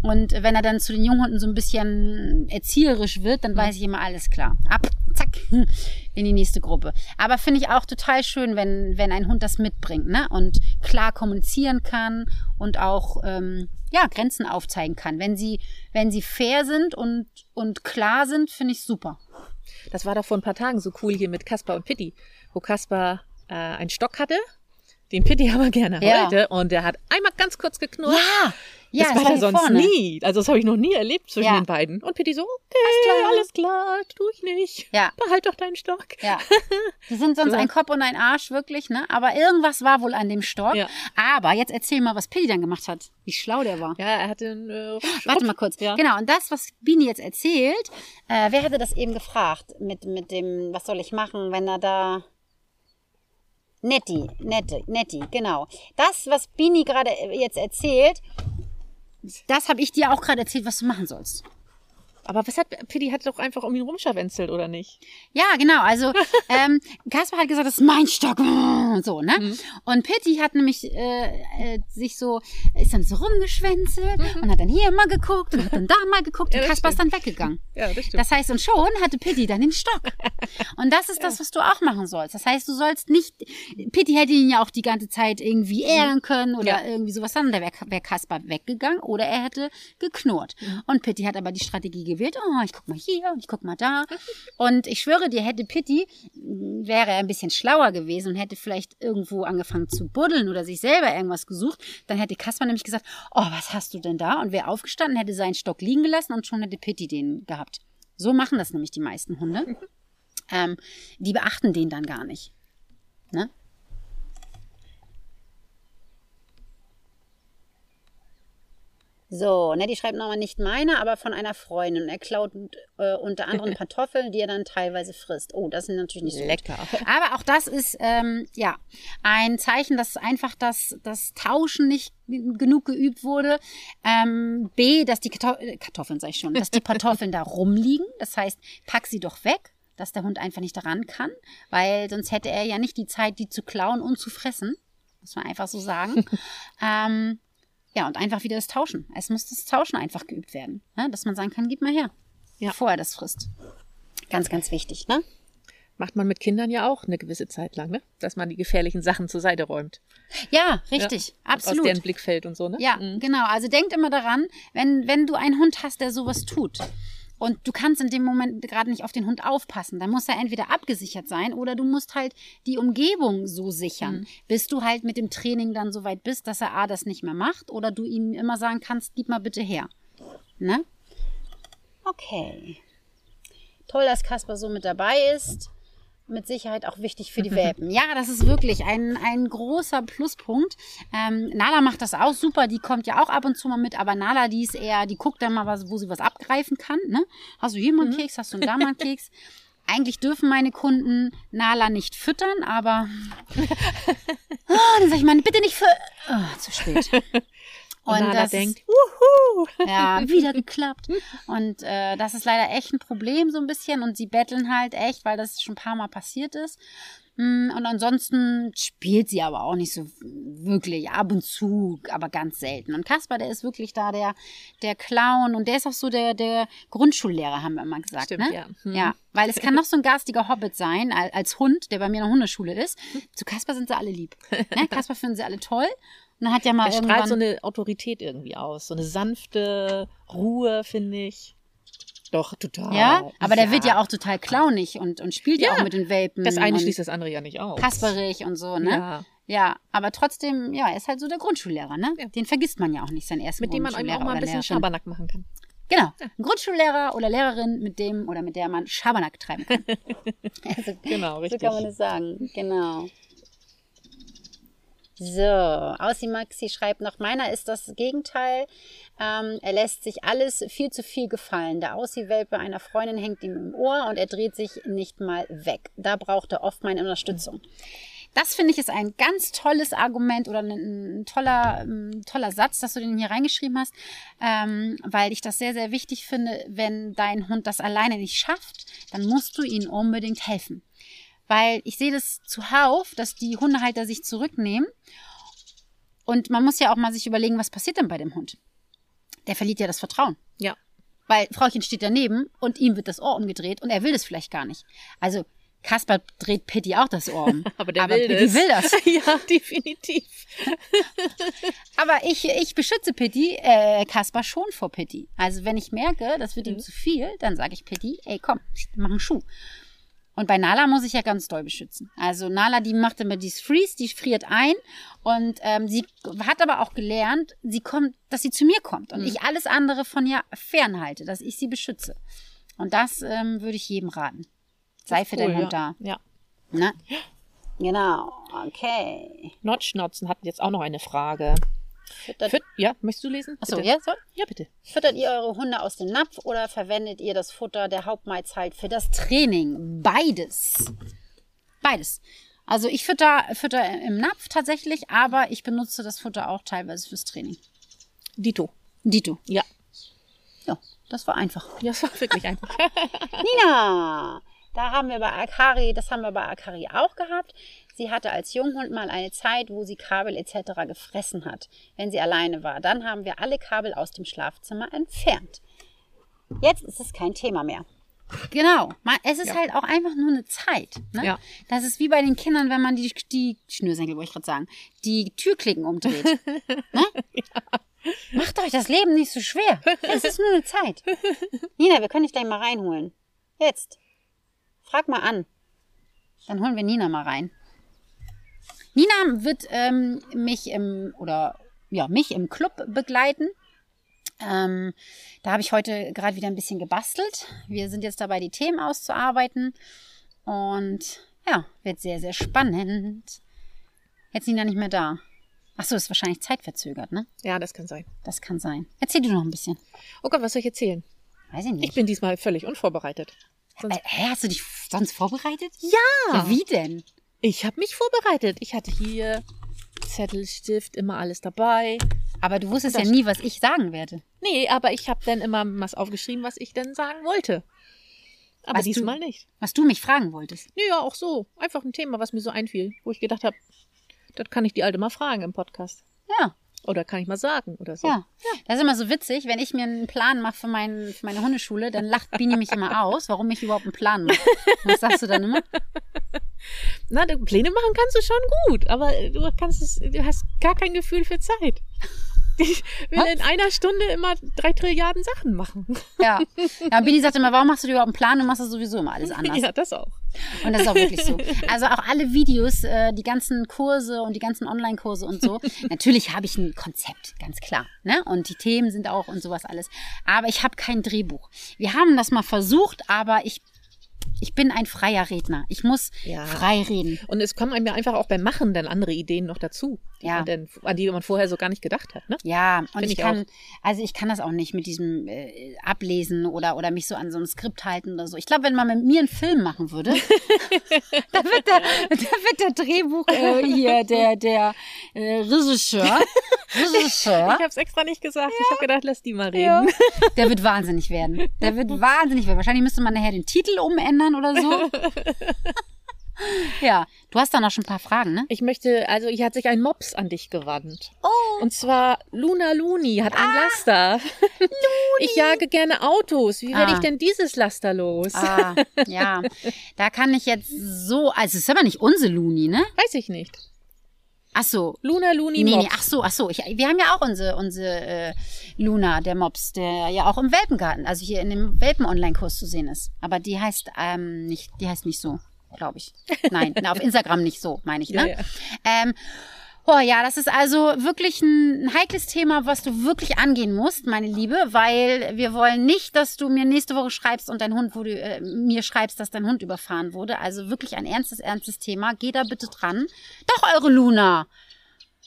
[0.03, 3.83] Und wenn er dann zu den Junghunden so ein bisschen erzieherisch wird, dann weiß ich
[3.83, 4.57] immer alles klar.
[4.69, 5.29] Ab, zack,
[6.15, 6.95] in die nächste Gruppe.
[7.19, 10.27] Aber finde ich auch total schön, wenn, wenn ein Hund das mitbringt, ne?
[10.31, 12.25] Und klar kommunizieren kann
[12.57, 15.19] und auch ähm, ja, Grenzen aufzeigen kann.
[15.19, 15.61] Wenn sie,
[15.93, 19.19] wenn sie fair sind und, und klar sind, finde ich super.
[19.91, 22.15] Das war doch vor ein paar Tagen so cool hier mit Kaspar und Pitti,
[22.55, 24.37] wo Kaspar äh, einen Stock hatte,
[25.13, 26.23] den Pitti aber gerne Ja.
[26.25, 28.15] wollte und der hat einmal ganz kurz geknurrt.
[28.17, 28.53] Ja,
[28.93, 29.79] ja, das, war war ja sonst vorne.
[29.81, 30.21] nie.
[30.23, 31.59] Also das habe ich noch nie erlebt zwischen Ja.
[31.61, 32.03] den beiden.
[32.03, 33.31] Und Pitti so, okay, klar.
[33.33, 34.87] alles klar, tu ich nicht.
[34.93, 35.11] Ja.
[35.23, 36.07] Behalt doch deinen Stock.
[36.23, 36.39] Ja.
[37.11, 37.59] Die sind sonst Ja.
[37.59, 39.05] ein Kopf und ein Arsch, wirklich, ne?
[39.11, 40.75] Aber irgendwas war wohl an dem Stock.
[40.77, 40.89] Ja.
[41.15, 43.11] Aber jetzt erzähl mal, was Pilli dann gemacht hat.
[43.25, 43.95] Wie schlau der war.
[43.99, 45.79] Ja, er hatte einen äh, Warte mal kurz.
[45.81, 45.95] Ja.
[45.97, 47.91] Genau, und das, was Bini jetzt erzählt,
[48.29, 51.79] äh, wer hatte das eben gefragt mit, mit dem, was soll ich machen, wenn er
[51.79, 52.25] da.
[53.87, 55.69] Netti, Netti, Netti, genau.
[55.95, 58.21] Das, was Bini gerade jetzt erzählt,
[59.47, 61.45] das habe ich dir auch gerade erzählt, was du machen sollst.
[62.29, 65.01] Aber was hat Pitti hat doch einfach um ihn rumscharwenzelt, oder nicht?
[65.33, 65.81] Ja, genau.
[65.83, 66.13] Also
[66.49, 66.81] ähm,
[67.11, 68.39] Kaspar hat gesagt, das ist mein Stock.
[68.39, 69.35] Und so, ne?
[69.39, 69.59] Mhm.
[69.85, 71.27] Und Pitti hat nämlich äh,
[71.75, 72.41] äh, sich so,
[72.81, 76.23] ist dann so rumgeschwänzelt und hat dann hier mal geguckt und hat dann da mal
[76.23, 76.59] geguckt Mhm.
[76.59, 77.61] Ja, und Kaspar ist dann weggegangen.
[77.75, 78.21] Ja, das stimmt.
[78.21, 80.03] Das heißt, und schon hatte Pitti dann den Stock.
[80.77, 82.35] Und das ist das, was du auch machen sollst.
[82.35, 83.35] Das heißt, du sollst nicht,
[83.93, 86.67] Pitti hätte ihn ja auch die ganze Zeit irgendwie ärgern können oder Mhm.
[86.67, 86.85] Ja.
[86.85, 87.53] irgendwie sowas dann.
[87.53, 90.55] Da wäre wär Kaspar weggegangen oder er hätte geknurrt.
[90.61, 90.83] Mhm.
[90.87, 92.37] Und Pitti hat aber die Strategie gewählt.
[92.39, 94.05] Oh, ich guck mal hier und ich guck mal da.
[94.57, 99.03] Und ich schwöre dir, hätte Pitti, wäre er ein bisschen schlauer gewesen und hätte vielleicht
[99.03, 103.45] irgendwo angefangen zu buddeln oder sich selber irgendwas gesucht, dann hätte Kasper nämlich gesagt, oh,
[103.51, 104.41] was hast du denn da?
[104.41, 107.81] Und wäre aufgestanden, hätte seinen Stock liegen gelassen und schon hätte Pitti den gehabt.
[108.17, 109.77] So machen das nämlich die meisten Hunde.
[110.49, 110.77] Ähm,
[111.19, 112.53] die beachten den dann gar nicht.
[113.33, 113.51] Ne?
[119.29, 122.05] So, ne, die schreibt nochmal nicht meine, aber von einer Freundin.
[122.05, 122.53] Und er klaut
[122.99, 125.53] äh, unter anderem Kartoffeln, die er dann teilweise frisst.
[125.53, 126.79] Oh, das sind natürlich nicht so Lecker.
[126.91, 127.01] Gut.
[127.07, 128.77] Aber auch das ist ähm, ja
[129.23, 133.59] ein Zeichen, dass einfach das, das Tauschen nicht genug geübt wurde.
[134.05, 138.07] Ähm, B, dass die Kartoff äh, Kartoffeln, sag ich schon, dass die Kartoffeln da rumliegen.
[138.21, 141.31] Das heißt, pack sie doch weg, dass der Hund einfach nicht daran kann,
[141.71, 144.77] weil sonst hätte er ja nicht die Zeit, die zu klauen und zu fressen.
[145.21, 146.25] Muss man einfach so sagen.
[146.81, 147.41] ähm,
[147.97, 149.07] ja, und einfach wieder das Tauschen.
[149.17, 150.83] Es muss das Tauschen einfach geübt werden.
[150.97, 151.09] Ne?
[151.11, 152.11] Dass man sagen kann, gib mal her,
[152.59, 152.69] ja.
[152.69, 153.49] bevor er das frisst.
[154.29, 155.23] Ganz, ganz wichtig, ne?
[155.97, 158.03] Macht man mit Kindern ja auch eine gewisse Zeit lang, ne?
[158.19, 160.03] Dass man die gefährlichen Sachen zur Seite räumt.
[160.51, 161.29] Ja, richtig.
[161.29, 161.81] Ja, absolut.
[161.81, 162.77] Aus deren Blickfeld und so, ne?
[162.81, 163.19] Ja, mhm.
[163.19, 163.47] genau.
[163.47, 166.79] Also denkt immer daran, wenn, wenn du einen Hund hast, der sowas tut,
[167.39, 170.01] und du kannst in dem Moment gerade nicht auf den Hund aufpassen.
[170.01, 172.35] Dann muss er entweder abgesichert sein oder du musst halt
[172.67, 174.27] die Umgebung so sichern, mhm.
[174.49, 177.23] bis du halt mit dem Training dann so weit bist, dass er A das nicht
[177.23, 179.89] mehr macht oder du ihm immer sagen kannst, gib mal bitte her.
[180.59, 180.85] Ne?
[182.05, 182.79] Okay.
[183.89, 185.71] Toll, dass Kasper so mit dabei ist
[186.29, 187.91] mit Sicherheit auch wichtig für die Welpen.
[187.91, 190.77] Ja, das ist wirklich ein, ein großer Pluspunkt.
[191.13, 193.99] Ähm, Nala macht das auch super, die kommt ja auch ab und zu mal mit,
[193.99, 196.99] aber Nala, die ist eher, die guckt dann mal, was, wo sie was abgreifen kann.
[197.09, 197.25] Ne?
[197.59, 198.19] Hast du hier mal einen mhm.
[198.19, 199.31] Keks, hast du da mal einen Keks?
[199.87, 203.09] Eigentlich dürfen meine Kunden Nala nicht füttern, aber
[203.57, 205.87] oh, dann sage ich mal, bitte nicht für...
[206.29, 207.09] Oh, zu spät.
[208.07, 209.67] Und, und das denkt, Wuhu!
[209.87, 211.09] ja, wieder geklappt.
[211.47, 214.03] Und äh, das ist leider echt ein Problem so ein bisschen.
[214.03, 216.79] Und sie betteln halt echt, weil das schon ein paar Mal passiert ist.
[217.37, 222.59] Mm, und ansonsten spielt sie aber auch nicht so wirklich ab und zu, aber ganz
[222.61, 222.95] selten.
[222.95, 224.35] Und Kasper, der ist wirklich da der,
[224.83, 228.27] der Clown und der ist auch so der, der Grundschullehrer, haben wir immer gesagt.
[228.27, 228.55] Stimmt, ne?
[228.55, 228.67] ja.
[228.83, 228.95] Hm.
[228.95, 229.15] ja.
[229.33, 232.23] Weil es kann noch so ein garstiger Hobbit sein, als Hund, der bei mir in
[232.23, 232.99] der Hundeschule ist.
[233.35, 234.35] Zu Kasper sind sie alle lieb.
[234.51, 234.89] Ne?
[234.89, 235.87] Kasper finden sie alle toll.
[236.41, 240.85] Und hat ja mal er strahlt so eine Autorität irgendwie aus, so eine sanfte Ruhe,
[240.85, 241.57] finde ich.
[242.33, 242.95] Doch, total.
[242.95, 243.63] Ja, aber ja.
[243.63, 246.45] der wird ja auch total clownig und, und spielt ja, ja auch mit den Welpen.
[246.45, 247.81] Das eine schließt das andere ja nicht aus.
[247.81, 248.91] Kasperig und so, ne?
[248.91, 249.25] Ja.
[249.49, 252.13] Ja, aber trotzdem, ja, er ist halt so der Grundschullehrer, ne?
[252.19, 252.27] Ja.
[252.27, 254.63] Den vergisst man ja auch nicht, sein ersten Mit dem man auch mal ein bisschen
[254.63, 255.45] Schabernack machen kann.
[255.89, 256.13] Genau.
[256.21, 259.85] Ein Grundschullehrer oder Lehrerin, mit dem oder mit der man Schabernack treiben kann.
[260.65, 261.61] also, genau, richtig.
[261.61, 262.51] So kann man das sagen.
[262.55, 263.07] Genau.
[265.19, 268.67] So, Aussie Maxi schreibt noch, meiner ist das Gegenteil.
[269.19, 271.81] Ähm, er lässt sich alles viel zu viel gefallen.
[271.81, 275.91] Der Aussie-Welpe einer Freundin hängt ihm im Ohr und er dreht sich nicht mal weg.
[275.97, 277.63] Da braucht er oft meine Unterstützung.
[278.35, 282.93] Das finde ich ist ein ganz tolles Argument oder ein, toller, ein toller Satz, dass
[282.93, 283.95] du den hier reingeschrieben hast,
[284.43, 288.85] ähm, weil ich das sehr, sehr wichtig finde, wenn dein Hund das alleine nicht schafft,
[289.13, 290.83] dann musst du ihm unbedingt helfen.
[291.49, 294.89] Weil ich sehe das zuhauf, dass die Hundehalter sich zurücknehmen.
[296.25, 298.59] Und man muss ja auch mal sich überlegen, was passiert denn bei dem Hund?
[299.47, 300.37] Der verliert ja das Vertrauen.
[300.59, 300.77] Ja.
[301.29, 304.51] Weil Frauchen steht daneben und ihm wird das Ohr umgedreht und er will das vielleicht
[304.51, 304.85] gar nicht.
[305.21, 305.45] Also
[305.87, 307.65] Kasper dreht Pitti auch das Ohr um.
[307.79, 308.55] Aber der Aber will, Pitti das.
[308.55, 308.93] will das.
[309.05, 310.25] ja, definitiv.
[311.97, 315.29] Aber ich, ich beschütze Pitti, äh, Kasper schon vor Pitti.
[315.37, 316.75] Also wenn ich merke, das wird mhm.
[316.75, 319.43] ihm zu viel, dann sage ich Pitti, ey komm, ich mach einen Schuh.
[320.37, 322.11] Und bei Nala muss ich ja ganz doll beschützen.
[322.17, 324.75] Also Nala, die macht immer dieses Freeze, die friert ein
[325.23, 326.05] und ähm, sie
[326.41, 329.27] hat aber auch gelernt, sie kommt, dass sie zu mir kommt und mhm.
[329.27, 332.15] ich alles andere von ihr fernhalte, dass ich sie beschütze.
[332.77, 334.47] Und das ähm, würde ich jedem raten.
[335.07, 335.95] Sei für cool, deinen Hund ja.
[335.99, 336.07] da.
[336.07, 336.21] Ja.
[336.71, 336.93] Ne?
[337.79, 338.33] Genau,
[338.67, 339.53] okay.
[339.63, 341.55] Notschnotzen hat jetzt auch noch eine Frage.
[342.25, 343.59] Füttert, Füt ja, möchtest du lesen?
[343.61, 344.17] Achso, ja, soll?
[344.35, 344.67] Ja, bitte.
[344.83, 348.89] Füttert ihr eure Hunde aus dem Napf oder verwendet ihr das Futter der Hauptmahlzeit für
[348.89, 350.03] das Training?
[350.03, 350.93] Beides.
[351.83, 352.21] Beides.
[352.67, 357.25] Also ich fütter, fütter im Napf tatsächlich, aber ich benutze das Futter auch teilweise fürs
[357.25, 357.57] Training.
[358.37, 358.71] Dito.
[359.05, 359.39] Dito.
[359.47, 359.63] Ja.
[360.67, 360.79] Ja,
[361.09, 361.81] das war einfach.
[361.81, 362.69] Ja, das war wirklich einfach.
[363.33, 364.43] Nina,
[364.75, 367.55] da haben wir bei Akari, das haben wir bei Akari auch gehabt.
[367.97, 370.73] Sie hatte als Junghund mal eine Zeit, wo sie Kabel etc.
[370.87, 372.81] gefressen hat, wenn sie alleine war.
[372.81, 375.63] Dann haben wir alle Kabel aus dem Schlafzimmer entfernt.
[376.61, 377.87] Jetzt ist es kein Thema mehr.
[378.51, 378.91] Genau.
[379.23, 379.55] Es ist ja.
[379.55, 380.97] halt auch einfach nur eine Zeit.
[381.13, 381.25] Ne?
[381.25, 381.39] Ja.
[381.71, 384.69] Das ist wie bei den Kindern, wenn man die, die Schnürsenkel, wollte ich gerade sagen,
[385.07, 386.25] die Türklicken umdreht.
[386.93, 387.05] ne?
[387.33, 387.81] ja.
[388.33, 389.81] Macht euch das Leben nicht so schwer.
[390.03, 391.03] Es ist nur eine Zeit.
[391.79, 393.13] Nina, wir können dich gleich mal reinholen.
[393.59, 393.99] Jetzt.
[394.83, 395.47] Frag mal an.
[396.47, 397.51] Dann holen wir Nina mal rein.
[398.97, 403.51] Nina wird ähm, mich im oder ja mich im Club begleiten.
[404.41, 404.95] Ähm,
[405.43, 407.47] da habe ich heute gerade wieder ein bisschen gebastelt.
[407.69, 409.75] Wir sind jetzt dabei, die Themen auszuarbeiten.
[410.45, 413.43] Und ja, wird sehr, sehr spannend.
[414.33, 415.19] Jetzt Nina nicht mehr da.
[415.77, 417.27] Achso, ist wahrscheinlich zeitverzögert, ne?
[417.43, 418.07] Ja, das kann sein.
[418.25, 418.87] Das kann sein.
[418.99, 419.77] Erzähl du noch ein bisschen.
[420.23, 421.05] Oh Gott, was soll ich erzählen?
[421.53, 421.85] Weiß ich nicht.
[421.85, 423.37] Ich bin diesmal völlig unvorbereitet.
[423.79, 425.71] Sonst äh, hä, hast du dich sonst vorbereitet?
[425.81, 426.33] ja!
[426.33, 427.05] Ja, wie denn?
[427.49, 428.57] Ich habe mich vorbereitet.
[428.61, 429.45] Ich hatte hier
[430.05, 431.97] Zettel, Stift, immer alles dabei.
[432.41, 434.21] Aber du wusstest ja nie, was ich sagen werde.
[434.41, 437.63] Nee, aber ich habe dann immer was aufgeschrieben, was ich denn sagen wollte.
[438.65, 439.47] Aber Was du- diesmal nicht.
[439.61, 440.71] Was du mich fragen wolltest.
[440.75, 441.47] Nee, ja, auch so.
[441.57, 443.57] Einfach ein Thema, was mir so einfiel, wo ich gedacht habe,
[444.35, 446.05] das kann ich die Alte mal fragen im Podcast.
[446.41, 446.57] Ja,
[446.87, 448.07] Oder kann ich mal sagen oder so.
[448.09, 448.25] ja.
[448.67, 451.41] Das ist immer so witzig, wenn ich mir einen Plan mache für, mein, für meine
[451.43, 454.39] Hundeschule, dann lacht Bini mich immer aus, warum ich überhaupt einen Plan mache.
[454.85, 455.61] Und Was sagst du dann immer?
[457.11, 458.37] Na, du- Pläne machen kannst du schon
[458.69, 461.81] gut, aber du kannst es, du hast gar kein Gefühl für Zeit.
[462.59, 463.29] Ich will Was?
[463.35, 465.87] in einer Stunde immer drei Trilliarden Sachen machen.
[466.19, 466.41] Ja.
[466.91, 468.39] ja und Bini sagt immer, warum machst du dir überhaupt einen Plan?
[468.39, 469.59] Du machst das sowieso immer alles anders.
[469.59, 470.07] Ja, das auch.
[470.65, 471.37] Und das ist auch wirklich so.
[471.69, 475.61] Also auch alle Videos, äh, die ganzen Kurse und die ganzen Online-Kurse und so.
[475.89, 477.87] Natürlich habe ich ein Konzept, ganz klar.
[478.03, 478.23] Ne?
[478.25, 479.89] Und die Themen sind auch und sowas alles.
[480.25, 481.51] Aber ich habe kein Drehbuch.
[481.79, 483.63] Wir haben das mal versucht, aber ich,
[484.41, 485.65] ich bin ein freier Redner.
[485.69, 486.45] Ich muss Ja.
[486.47, 487.19] frei reden.
[487.29, 490.35] Und es kommen ja einfach auch beim Machen dann andere Ideen noch dazu, die Ja.
[490.37, 492.29] man denn, an die man vorher so gar nicht gedacht hat.
[492.29, 492.37] Ne?
[492.43, 493.47] Ja, und ich ich kann,
[493.83, 497.31] also ich kann das auch nicht mit diesem äh, Ablesen oder, oder mich so an
[497.31, 498.37] so einem Skript halten oder so.
[498.37, 500.11] Ich glaube, wenn man mit mir einen Film machen würde,
[501.33, 504.75] da wird der, da wird der Drehbuch äh, hier, der, der
[505.15, 506.21] äh, Regisseur,
[506.75, 508.53] Regisseur, Ich habe es extra nicht gesagt.
[508.59, 509.65] Ich habe gedacht, lass die mal reden.
[509.65, 509.85] ja,
[510.37, 511.49] der wird wahnsinnig werden.
[511.61, 512.57] Der wird wahnsinnig werden.
[512.57, 514.91] Wahrscheinlich müsste man nachher den Titel umändern oder so.
[516.83, 518.45] Ja, du hast da noch schon ein paar Fragen, ne?
[518.51, 521.13] Ich möchte, also hier hat sich ein Mops an dich gewandt.
[521.23, 524.21] Oh, Und zwar Luna Luni hat ein Laster.
[525.19, 526.61] Ich jage gerne Autos.
[526.61, 526.95] Wie werde Ah.
[526.97, 528.35] ich denn dieses Laster los?
[528.35, 528.75] ah,
[529.07, 529.41] ja,
[529.97, 532.85] da kann ich jetzt so, also es ist aber nicht unsere Luni, ne?
[532.97, 533.57] Weiß ich nicht.
[534.59, 534.97] Ach so.
[535.03, 535.89] Luna Luni Nee, nee, Mops.
[535.93, 536.49] ach so, ach so.
[536.49, 538.33] Ich, wir haben ja auch unsere, unsere äh,
[538.79, 542.89] Luna, der Mops, der ja auch im Welpengarten, also hier in dem Welpen-Online-Kurs zu sehen
[542.89, 543.11] ist.
[543.21, 545.41] Aber die heißt ähm, nicht, die heißt nicht so,
[545.77, 546.15] glaube ich.
[546.51, 548.31] Nein, na, auf Instagram nicht so, meine ich, ne?
[548.31, 548.45] Ja, ja.
[548.85, 549.13] Ähm,
[549.87, 554.27] oh ja, das ist also wirklich ein, heikles Thema, was du wirklich angehen musst, meine
[554.27, 558.03] Liebe, weil wir wollen nicht, dass du mir nächste Woche schreibst und dein Hund, wo
[558.03, 560.39] du äh, mir schreibst, dass dein Hund überfahren wurde.
[560.41, 562.15] Also wirklich ein ernstes, ernstes Thema.
[562.15, 563.07] Geh da bitte dran.
[563.47, 564.47] Doch, eure Luna.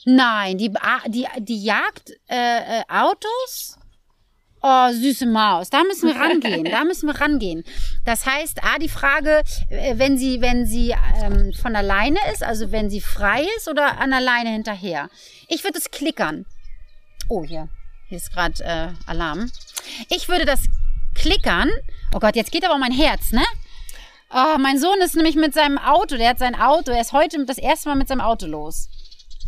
[0.04, 3.79] Nein, die, ah, die, die jagt äh, äh, Autos.
[4.62, 7.64] Oh, süße Maus, da müssen wir rangehen, da müssen wir rangehen.
[8.04, 12.70] Das heißt, A, die Frage, äh, wenn sie, wenn sie ähm, von alleine ist, also
[12.70, 15.08] wenn sie frei ist oder an alleine hinterher.
[15.48, 16.44] Ich würde es klickern.
[17.28, 17.68] Oh, hier,
[18.08, 19.50] hier ist gerade äh, Alarm.
[20.10, 20.60] Ich würde das
[21.14, 21.70] klickern.
[22.14, 23.44] Oh Gott, jetzt geht aber mein Herz, ne?
[24.32, 27.44] Oh, mein Sohn ist nämlich mit seinem Auto, der hat sein Auto, er ist heute
[27.46, 28.88] das erste Mal mit seinem Auto los.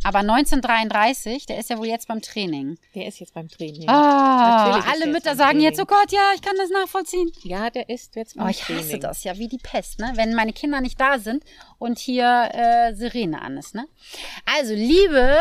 [0.04, 2.76] Aber 1933, der ist ja wohl jetzt beim Training.
[2.94, 3.88] Der ist jetzt beim Training.
[3.88, 5.64] Ah, alle Mütter sagen Training.
[5.66, 7.30] jetzt, oh Gott, ja, ich kann das nachvollziehen.
[7.42, 9.00] Ja, der ist jetzt beim Oh, ich hasse Training.
[9.00, 10.12] das ja, wie die Pest, ne?
[10.14, 11.44] Wenn meine Kinder nicht da sind
[11.78, 13.86] und hier äh, Sirene an ist, ne?
[14.58, 15.38] Also, liebe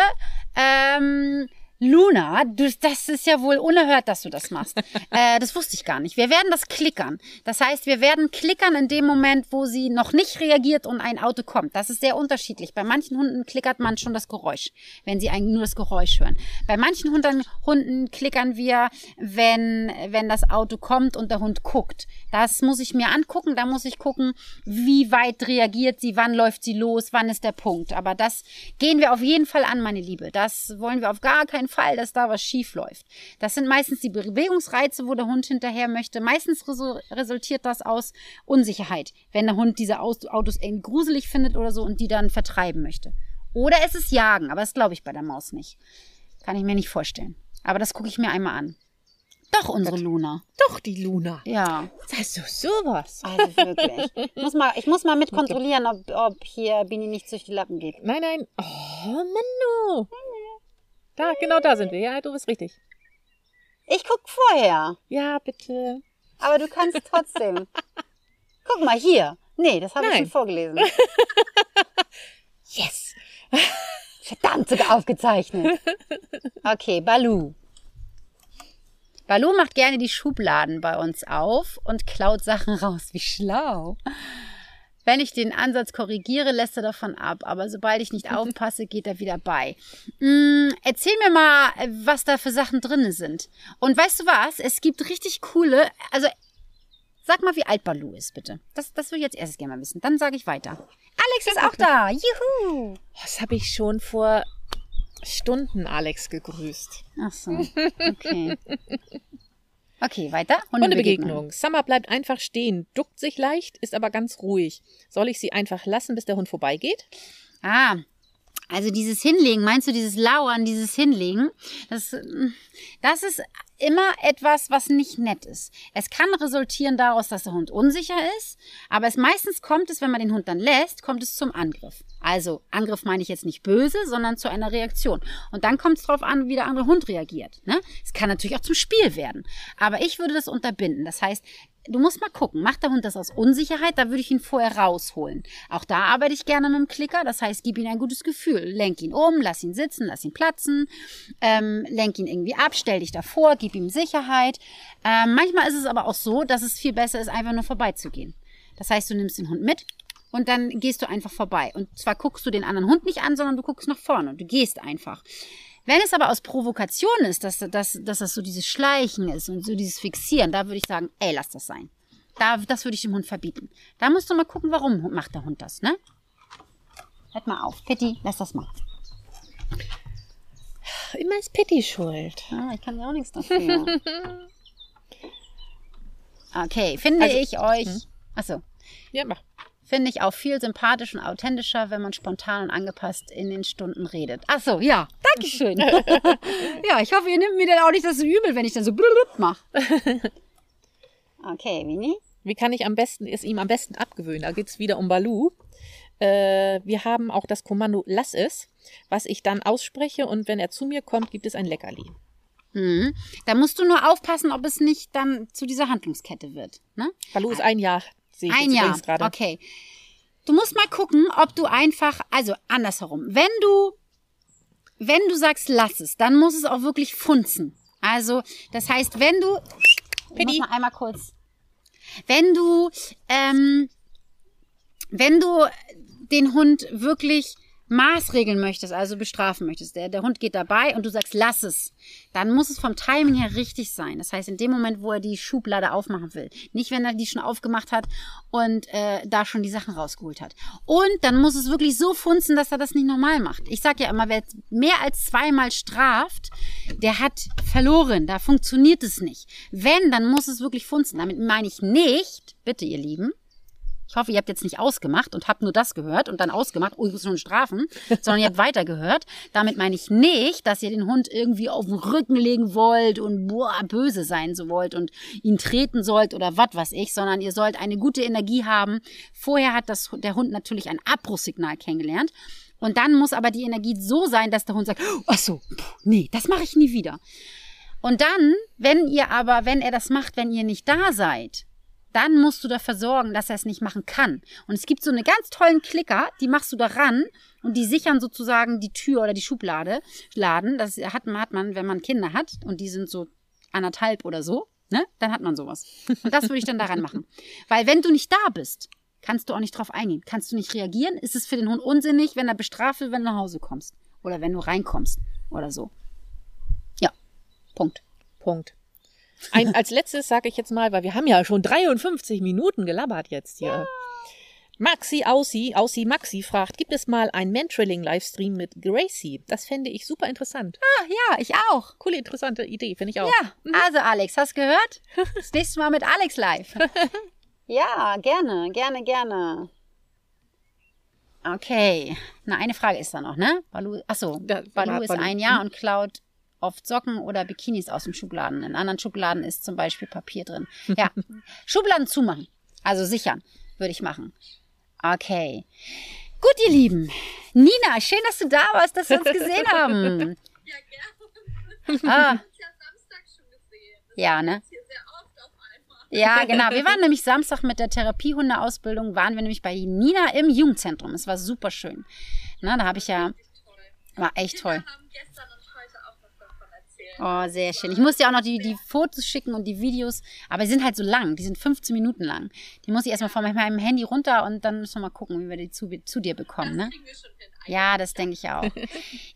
[0.56, 1.48] ähm,
[1.84, 4.78] Luna, du, das ist ja wohl unerhört, dass du das machst.
[5.10, 6.16] äh, das wusste ich gar nicht.
[6.16, 7.18] Wir werden das klickern.
[7.44, 11.18] Das heißt, wir werden klickern in dem Moment, wo sie noch nicht reagiert und ein
[11.18, 11.76] Auto kommt.
[11.76, 12.76] Das ist sehr unterschiedlich.
[12.76, 14.70] Bei manchen Hunden klickert man schon das Geräusch,
[15.06, 16.38] wenn sie eigentlich nur das Geräusch hören.
[16.68, 22.06] Bei manchen Hunden, Hunden klickern wir, wenn, wenn das Auto kommt und der Hund guckt.
[22.32, 23.56] Das muss ich mir angucken.
[23.56, 24.34] Da muss ich gucken,
[24.66, 27.92] wie weit reagiert sie, wann läuft sie los, wann ist der Punkt.
[27.94, 28.44] Aber das
[28.78, 30.30] gehen wir auf jeden Fall an, meine Liebe.
[30.32, 33.06] Das wollen wir auf gar keinen Fall, dass da was schief läuft.
[33.40, 36.22] Das sind meistens die Bewegungsreize, wo der Hund hinterher möchte.
[36.22, 38.14] Meistens resu- resultiert das aus
[38.46, 42.84] Unsicherheit, wenn der Hund diese Autos irgendwie gruselig findet oder so und die dann vertreiben
[42.84, 43.14] möchte.
[43.54, 45.78] Oder es ist Jagen, aber das glaube ich bei der Maus nicht.
[46.44, 47.36] Kann ich mir nicht vorstellen.
[47.64, 48.76] Aber das gucke ich mir einmal an.
[49.52, 50.42] Doch, unsere Luna.
[50.70, 51.42] Doch, die Luna.
[51.46, 51.90] Ja.
[52.08, 53.20] Sagst du sowas?
[53.24, 54.32] Also wirklich.
[54.34, 57.52] Ich muss mal, ich muss mal mit kontrollieren, ob, ob hier Bini nicht durch die
[57.54, 58.02] Lappen geht.
[58.02, 58.48] Nein, nein.
[58.58, 60.08] Oh, Menno.
[61.22, 62.00] Da, genau da sind wir.
[62.00, 62.74] Ja, du bist richtig.
[63.86, 66.02] Ich guck vorher, Ja, bitte.
[66.40, 67.68] aber du kannst trotzdem.
[68.64, 69.38] Guck mal hier.
[69.58, 70.80] Nee, das habe ich schon vorgelesen.
[72.74, 73.14] Yes.
[74.24, 75.80] Verdammt, sogar aufgezeichnet.
[76.64, 77.54] Okay, Balu.
[79.28, 83.10] Balu macht gerne die Schubladen bei uns auf und klaut Sachen raus.
[83.12, 83.98] Wie schlau.
[85.04, 87.40] Wenn ich den Ansatz korrigiere, lässt er davon ab.
[87.44, 89.76] Aber sobald ich nicht aufpasse, geht er wieder bei.
[90.20, 91.70] Mm, erzähl mir mal,
[92.06, 93.50] was da für Sachen drin sind.
[93.80, 94.60] Und weißt du was?
[94.60, 96.28] Es gibt richtig coole, also
[97.24, 98.60] sag mal, wie alt Balu ist, bitte.
[98.74, 100.02] Das, das will ich jetzt erst gerne mal wissen.
[100.02, 100.72] Dann sage ich weiter.
[100.72, 102.10] Alex ist auch da.
[102.10, 102.96] Juhu.
[103.22, 104.44] Das habe ich schon vor
[105.24, 107.04] Stunden Alex gegrüßt.
[107.22, 107.52] Ach so.
[107.52, 108.58] Okay.
[110.04, 110.58] Okay, weiter.
[110.72, 111.52] Hundebegegnung.
[111.52, 114.82] Summer bleibt einfach stehen, duckt sich leicht, ist aber ganz ruhig.
[115.10, 117.06] Soll ich sie einfach lassen, bis der Hund vorbeigeht?
[117.62, 117.98] Ah,
[118.72, 121.50] also dieses Hinlegen, meinst du dieses Lauern, dieses Hinlegen,
[121.90, 122.16] das,
[123.02, 123.42] das ist
[123.78, 125.74] immer etwas, was nicht nett ist.
[125.94, 128.58] Es kann resultieren daraus, dass der Hund unsicher ist,
[128.90, 132.04] aber es meistens kommt es, wenn man den Hund dann lässt, kommt es zum Angriff.
[132.20, 135.20] Also Angriff meine ich jetzt nicht böse, sondern zu einer Reaktion.
[135.52, 137.62] Und dann kommt es darauf an, wie der andere Hund reagiert.
[137.66, 137.80] Ne?
[138.06, 139.44] Es kann natürlich auch zum Spiel werden,
[139.78, 141.04] aber ich würde das unterbinden.
[141.04, 141.44] Das heißt,
[141.88, 144.78] du musst mal gucken, macht der Hund das aus Unsicherheit, da würde ich ihn vorher
[144.78, 145.44] rausholen.
[145.70, 148.64] Auch da arbeite ich gerne mit dem Klicker, das heißt, gib ihm ein gutes Gefühl.
[148.64, 150.88] Lenk ihn um, lass ihn sitzen, lass ihn platzen,
[151.42, 154.58] ähm, lenk ihn irgendwie ab, stell dich davor, gib ihm Sicherheit.
[155.04, 158.34] Ähm, manchmal ist es aber auch so, dass es viel besser ist, einfach nur vorbeizugehen.
[158.78, 159.86] Das heißt, du nimmst den Hund mit
[160.32, 161.72] und dann gehst du einfach vorbei.
[161.74, 164.42] Und zwar guckst du den anderen Hund nicht an, sondern du guckst nach vorne und
[164.42, 165.24] du gehst einfach.
[165.86, 169.66] Wenn es aber aus Provokation ist, dass, dass, dass das so dieses Schleichen ist und
[169.66, 171.90] so dieses Fixieren, da würde ich sagen, ey, lass das sein.
[172.38, 173.70] Da, das würde ich dem Hund verbieten.
[173.98, 175.98] Da musst du mal gucken, warum macht der Hund das, ne?
[177.34, 177.84] Hört mal auf.
[177.86, 178.68] Pitti, lass das mal.
[181.14, 182.44] Immer ist Pitti schuld.
[182.52, 183.86] Ah, ich kann ja auch nichts dafür.
[186.64, 187.86] okay, finde also, ich euch.
[187.86, 188.02] Hm?
[188.36, 188.62] Achso.
[189.12, 189.42] Ja, mach
[189.92, 194.06] finde ich auch viel sympathischer und authentischer, wenn man spontan und angepasst in den Stunden
[194.06, 194.42] redet.
[194.48, 195.78] Ach so, ja, Dankeschön.
[196.90, 198.86] ja, ich hoffe, ihr nehmt mir dann auch nicht das so übel, wenn ich dann
[198.86, 198.96] so
[199.38, 199.64] mache.
[201.44, 202.16] Okay, Mini.
[202.44, 204.44] Wie kann ich am besten, es ihm am besten abgewöhnen?
[204.44, 205.50] Da geht es wieder um Balu.
[206.20, 208.68] Äh, wir haben auch das Kommando Lass es,
[209.10, 212.06] was ich dann ausspreche und wenn er zu mir kommt, gibt es ein Leckerli.
[212.74, 213.16] Mhm.
[213.48, 216.80] Da musst du nur aufpassen, ob es nicht dann zu dieser Handlungskette wird.
[216.96, 217.10] Ne?
[217.34, 218.04] Balu ist ein Jahr
[218.42, 219.00] Sehe Ein Jahr.
[219.22, 219.60] Okay.
[220.48, 223.92] Du musst mal gucken, ob du einfach, also andersherum, wenn du,
[224.98, 227.78] wenn du sagst, lass es, dann muss es auch wirklich funzen.
[228.02, 229.60] Also, das heißt, wenn du,
[230.36, 231.34] ich muss mal einmal kurz,
[232.26, 232.90] wenn du,
[233.30, 233.90] ähm,
[235.12, 235.66] wenn du
[236.32, 237.54] den Hund wirklich
[237.92, 241.94] maßregeln möchtest, also bestrafen möchtest, der, der Hund geht dabei und du sagst, lass es,
[242.32, 244.18] dann muss es vom Timing her richtig sein.
[244.18, 246.50] Das heißt, in dem Moment, wo er die Schublade aufmachen will.
[246.72, 248.08] Nicht, wenn er die schon aufgemacht hat
[248.50, 250.56] und äh, da schon die Sachen rausgeholt hat.
[250.86, 253.64] Und dann muss es wirklich so funzen, dass er das nicht normal macht.
[253.68, 256.50] Ich sage ja immer, wer mehr als zweimal straft,
[256.96, 258.26] der hat verloren.
[258.26, 259.50] Da funktioniert es nicht.
[259.72, 261.20] Wenn, dann muss es wirklich funzen.
[261.20, 263.34] Damit meine ich nicht, bitte ihr Lieben,
[264.12, 266.96] ich hoffe, ihr habt jetzt nicht ausgemacht und habt nur das gehört und dann ausgemacht,
[266.98, 267.86] oh, ich muss schon strafen,
[268.22, 269.26] sondern ihr habt weitergehört.
[269.54, 273.48] Damit meine ich nicht, dass ihr den Hund irgendwie auf den Rücken legen wollt und
[273.48, 275.12] boah, böse sein so wollt und
[275.44, 279.00] ihn treten sollt oder was weiß ich, sondern ihr sollt eine gute Energie haben.
[279.32, 282.34] Vorher hat das, der Hund natürlich ein Abbruchssignal kennengelernt.
[282.80, 285.62] Und dann muss aber die Energie so sein, dass der Hund sagt, ach so,
[286.04, 287.20] nee, das mache ich nie wieder.
[288.02, 291.66] Und dann, wenn ihr aber, wenn er das macht, wenn ihr nicht da seid,
[292.14, 294.42] dann musst du dafür sorgen, dass er es nicht machen kann.
[294.68, 297.26] Und es gibt so eine ganz tollen Klicker, die machst du da ran
[297.64, 300.02] und die sichern sozusagen die Tür oder die Schublade,
[300.36, 300.78] Laden.
[300.78, 303.28] Das hat man, hat man, wenn man Kinder hat und die sind so
[303.72, 305.06] anderthalb oder so, ne?
[305.20, 305.86] Dann hat man sowas.
[306.24, 307.26] Und das würde ich dann daran machen.
[307.68, 308.90] Weil wenn du nicht da bist,
[309.22, 310.22] kannst du auch nicht drauf eingehen.
[310.26, 311.18] Kannst du nicht reagieren?
[311.18, 313.96] Ist es für den Hund unsinnig, wenn er bestraft wird, wenn du nach Hause kommst?
[314.24, 315.92] Oder wenn du reinkommst oder so.
[317.00, 317.12] Ja.
[317.76, 318.04] Punkt.
[318.40, 318.76] Punkt.
[319.52, 323.28] Ein, als letztes sage ich jetzt mal, weil wir haben ja schon 53 Minuten gelabert
[323.30, 323.68] jetzt hier.
[323.68, 323.88] Ja.
[324.82, 329.44] Maxi Aussi, Aussi Maxi fragt, gibt es mal ein Mentoring-Livestream mit Gracie?
[329.48, 330.80] Das fände ich super interessant.
[330.82, 332.00] Ah, ja, ich auch.
[332.00, 333.28] Coole, interessante Idee, finde ich auch.
[333.28, 333.76] Ja, mhm.
[333.86, 335.02] also Alex, hast gehört?
[335.36, 336.74] Das nächste Mal mit Alex live.
[337.68, 339.70] ja, gerne, gerne, gerne.
[341.44, 343.64] Okay, na, eine Frage ist da noch, ne?
[343.70, 346.22] Balu, achso, Balu, Balu ist ein Jahr und klaut
[346.62, 348.64] oft Socken oder Bikinis aus den Schubladen.
[348.64, 350.68] In anderen Schubladen ist zum Beispiel Papier drin.
[350.98, 351.12] Ja,
[351.66, 352.48] Schubladen zumachen.
[352.84, 353.44] Also sichern,
[353.78, 354.34] würde ich machen.
[355.04, 355.66] Okay.
[356.40, 357.12] Gut, ihr Lieben.
[357.54, 360.36] Nina, schön, dass du da warst, dass wir uns gesehen haben.
[360.66, 362.12] Ja, gerne.
[362.12, 362.40] Ah.
[364.16, 364.62] Ja, ne?
[366.10, 366.70] Ja, genau.
[366.72, 371.14] Wir waren nämlich Samstag mit der Therapiehundeausbildung, waren wir nämlich bei Nina im Jugendzentrum.
[371.14, 372.06] Es war super schön.
[372.60, 373.32] Na, da habe ich ja,
[374.16, 374.84] war echt toll.
[377.24, 377.92] Oh, sehr schön.
[377.92, 380.84] Ich muss dir auch noch die, die Fotos schicken und die Videos, aber die sind
[380.84, 382.50] halt so lang, die sind 15 Minuten lang.
[382.86, 385.48] Die muss ich erstmal von meinem Handy runter und dann müssen wir mal gucken, wie
[385.48, 386.76] wir die zu, zu dir bekommen.
[386.76, 386.90] Ne?
[387.68, 388.64] Ja, das denke ich auch.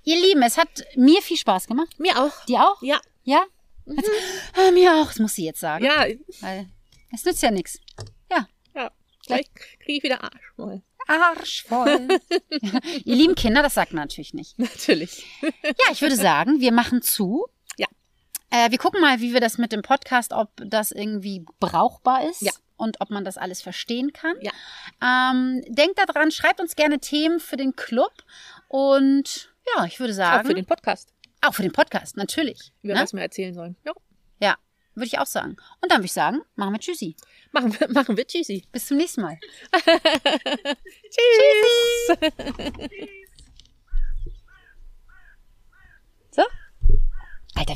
[0.03, 1.99] Ihr Lieben, es hat mir viel Spaß gemacht.
[1.99, 2.45] Mir auch.
[2.45, 2.81] Dir auch?
[2.81, 2.99] Ja.
[3.23, 3.43] Ja?
[3.85, 4.09] Jetzt,
[4.53, 5.85] ah, mir auch, das muss sie jetzt sagen.
[5.85, 6.07] Ja,
[6.41, 6.67] Weil
[7.13, 7.79] es nützt ja nichts.
[8.31, 8.47] Ja.
[8.73, 8.91] ja.
[9.27, 9.45] Gleich
[9.79, 10.53] kriege ich wieder Arsch.
[10.57, 10.81] Mal.
[11.07, 12.07] Arsch voll.
[13.05, 14.57] Ihr lieben Kinder, das sagt man natürlich nicht.
[14.57, 15.23] Natürlich.
[15.41, 17.45] Ja, ich würde sagen, wir machen zu.
[18.49, 22.41] Äh, wir gucken mal, wie wir das mit dem Podcast, ob das irgendwie brauchbar ist.
[22.41, 22.51] Ja.
[22.77, 24.35] Und ob man das alles verstehen kann.
[24.41, 24.51] Ja.
[25.01, 28.11] Ähm, denkt daran, schreibt uns gerne Themen für den Club.
[28.67, 30.41] Und ja, ich würde sagen.
[30.41, 31.13] Auch für den Podcast.
[31.41, 32.73] Auch für den Podcast, natürlich.
[32.81, 33.01] Über ne?
[33.01, 33.77] was wir erzählen sollen.
[33.85, 33.93] Ja.
[34.41, 34.57] ja,
[34.93, 35.55] würde ich auch sagen.
[35.81, 37.15] Und dann würde ich sagen, machen wir Tschüssi.
[37.53, 38.65] Machen wir, machen wir Tschüssi.
[38.73, 39.39] Bis zum nächsten Mal.
[41.09, 42.17] Tschüss.
[42.19, 43.09] Tschüssi.
[46.35, 46.43] So?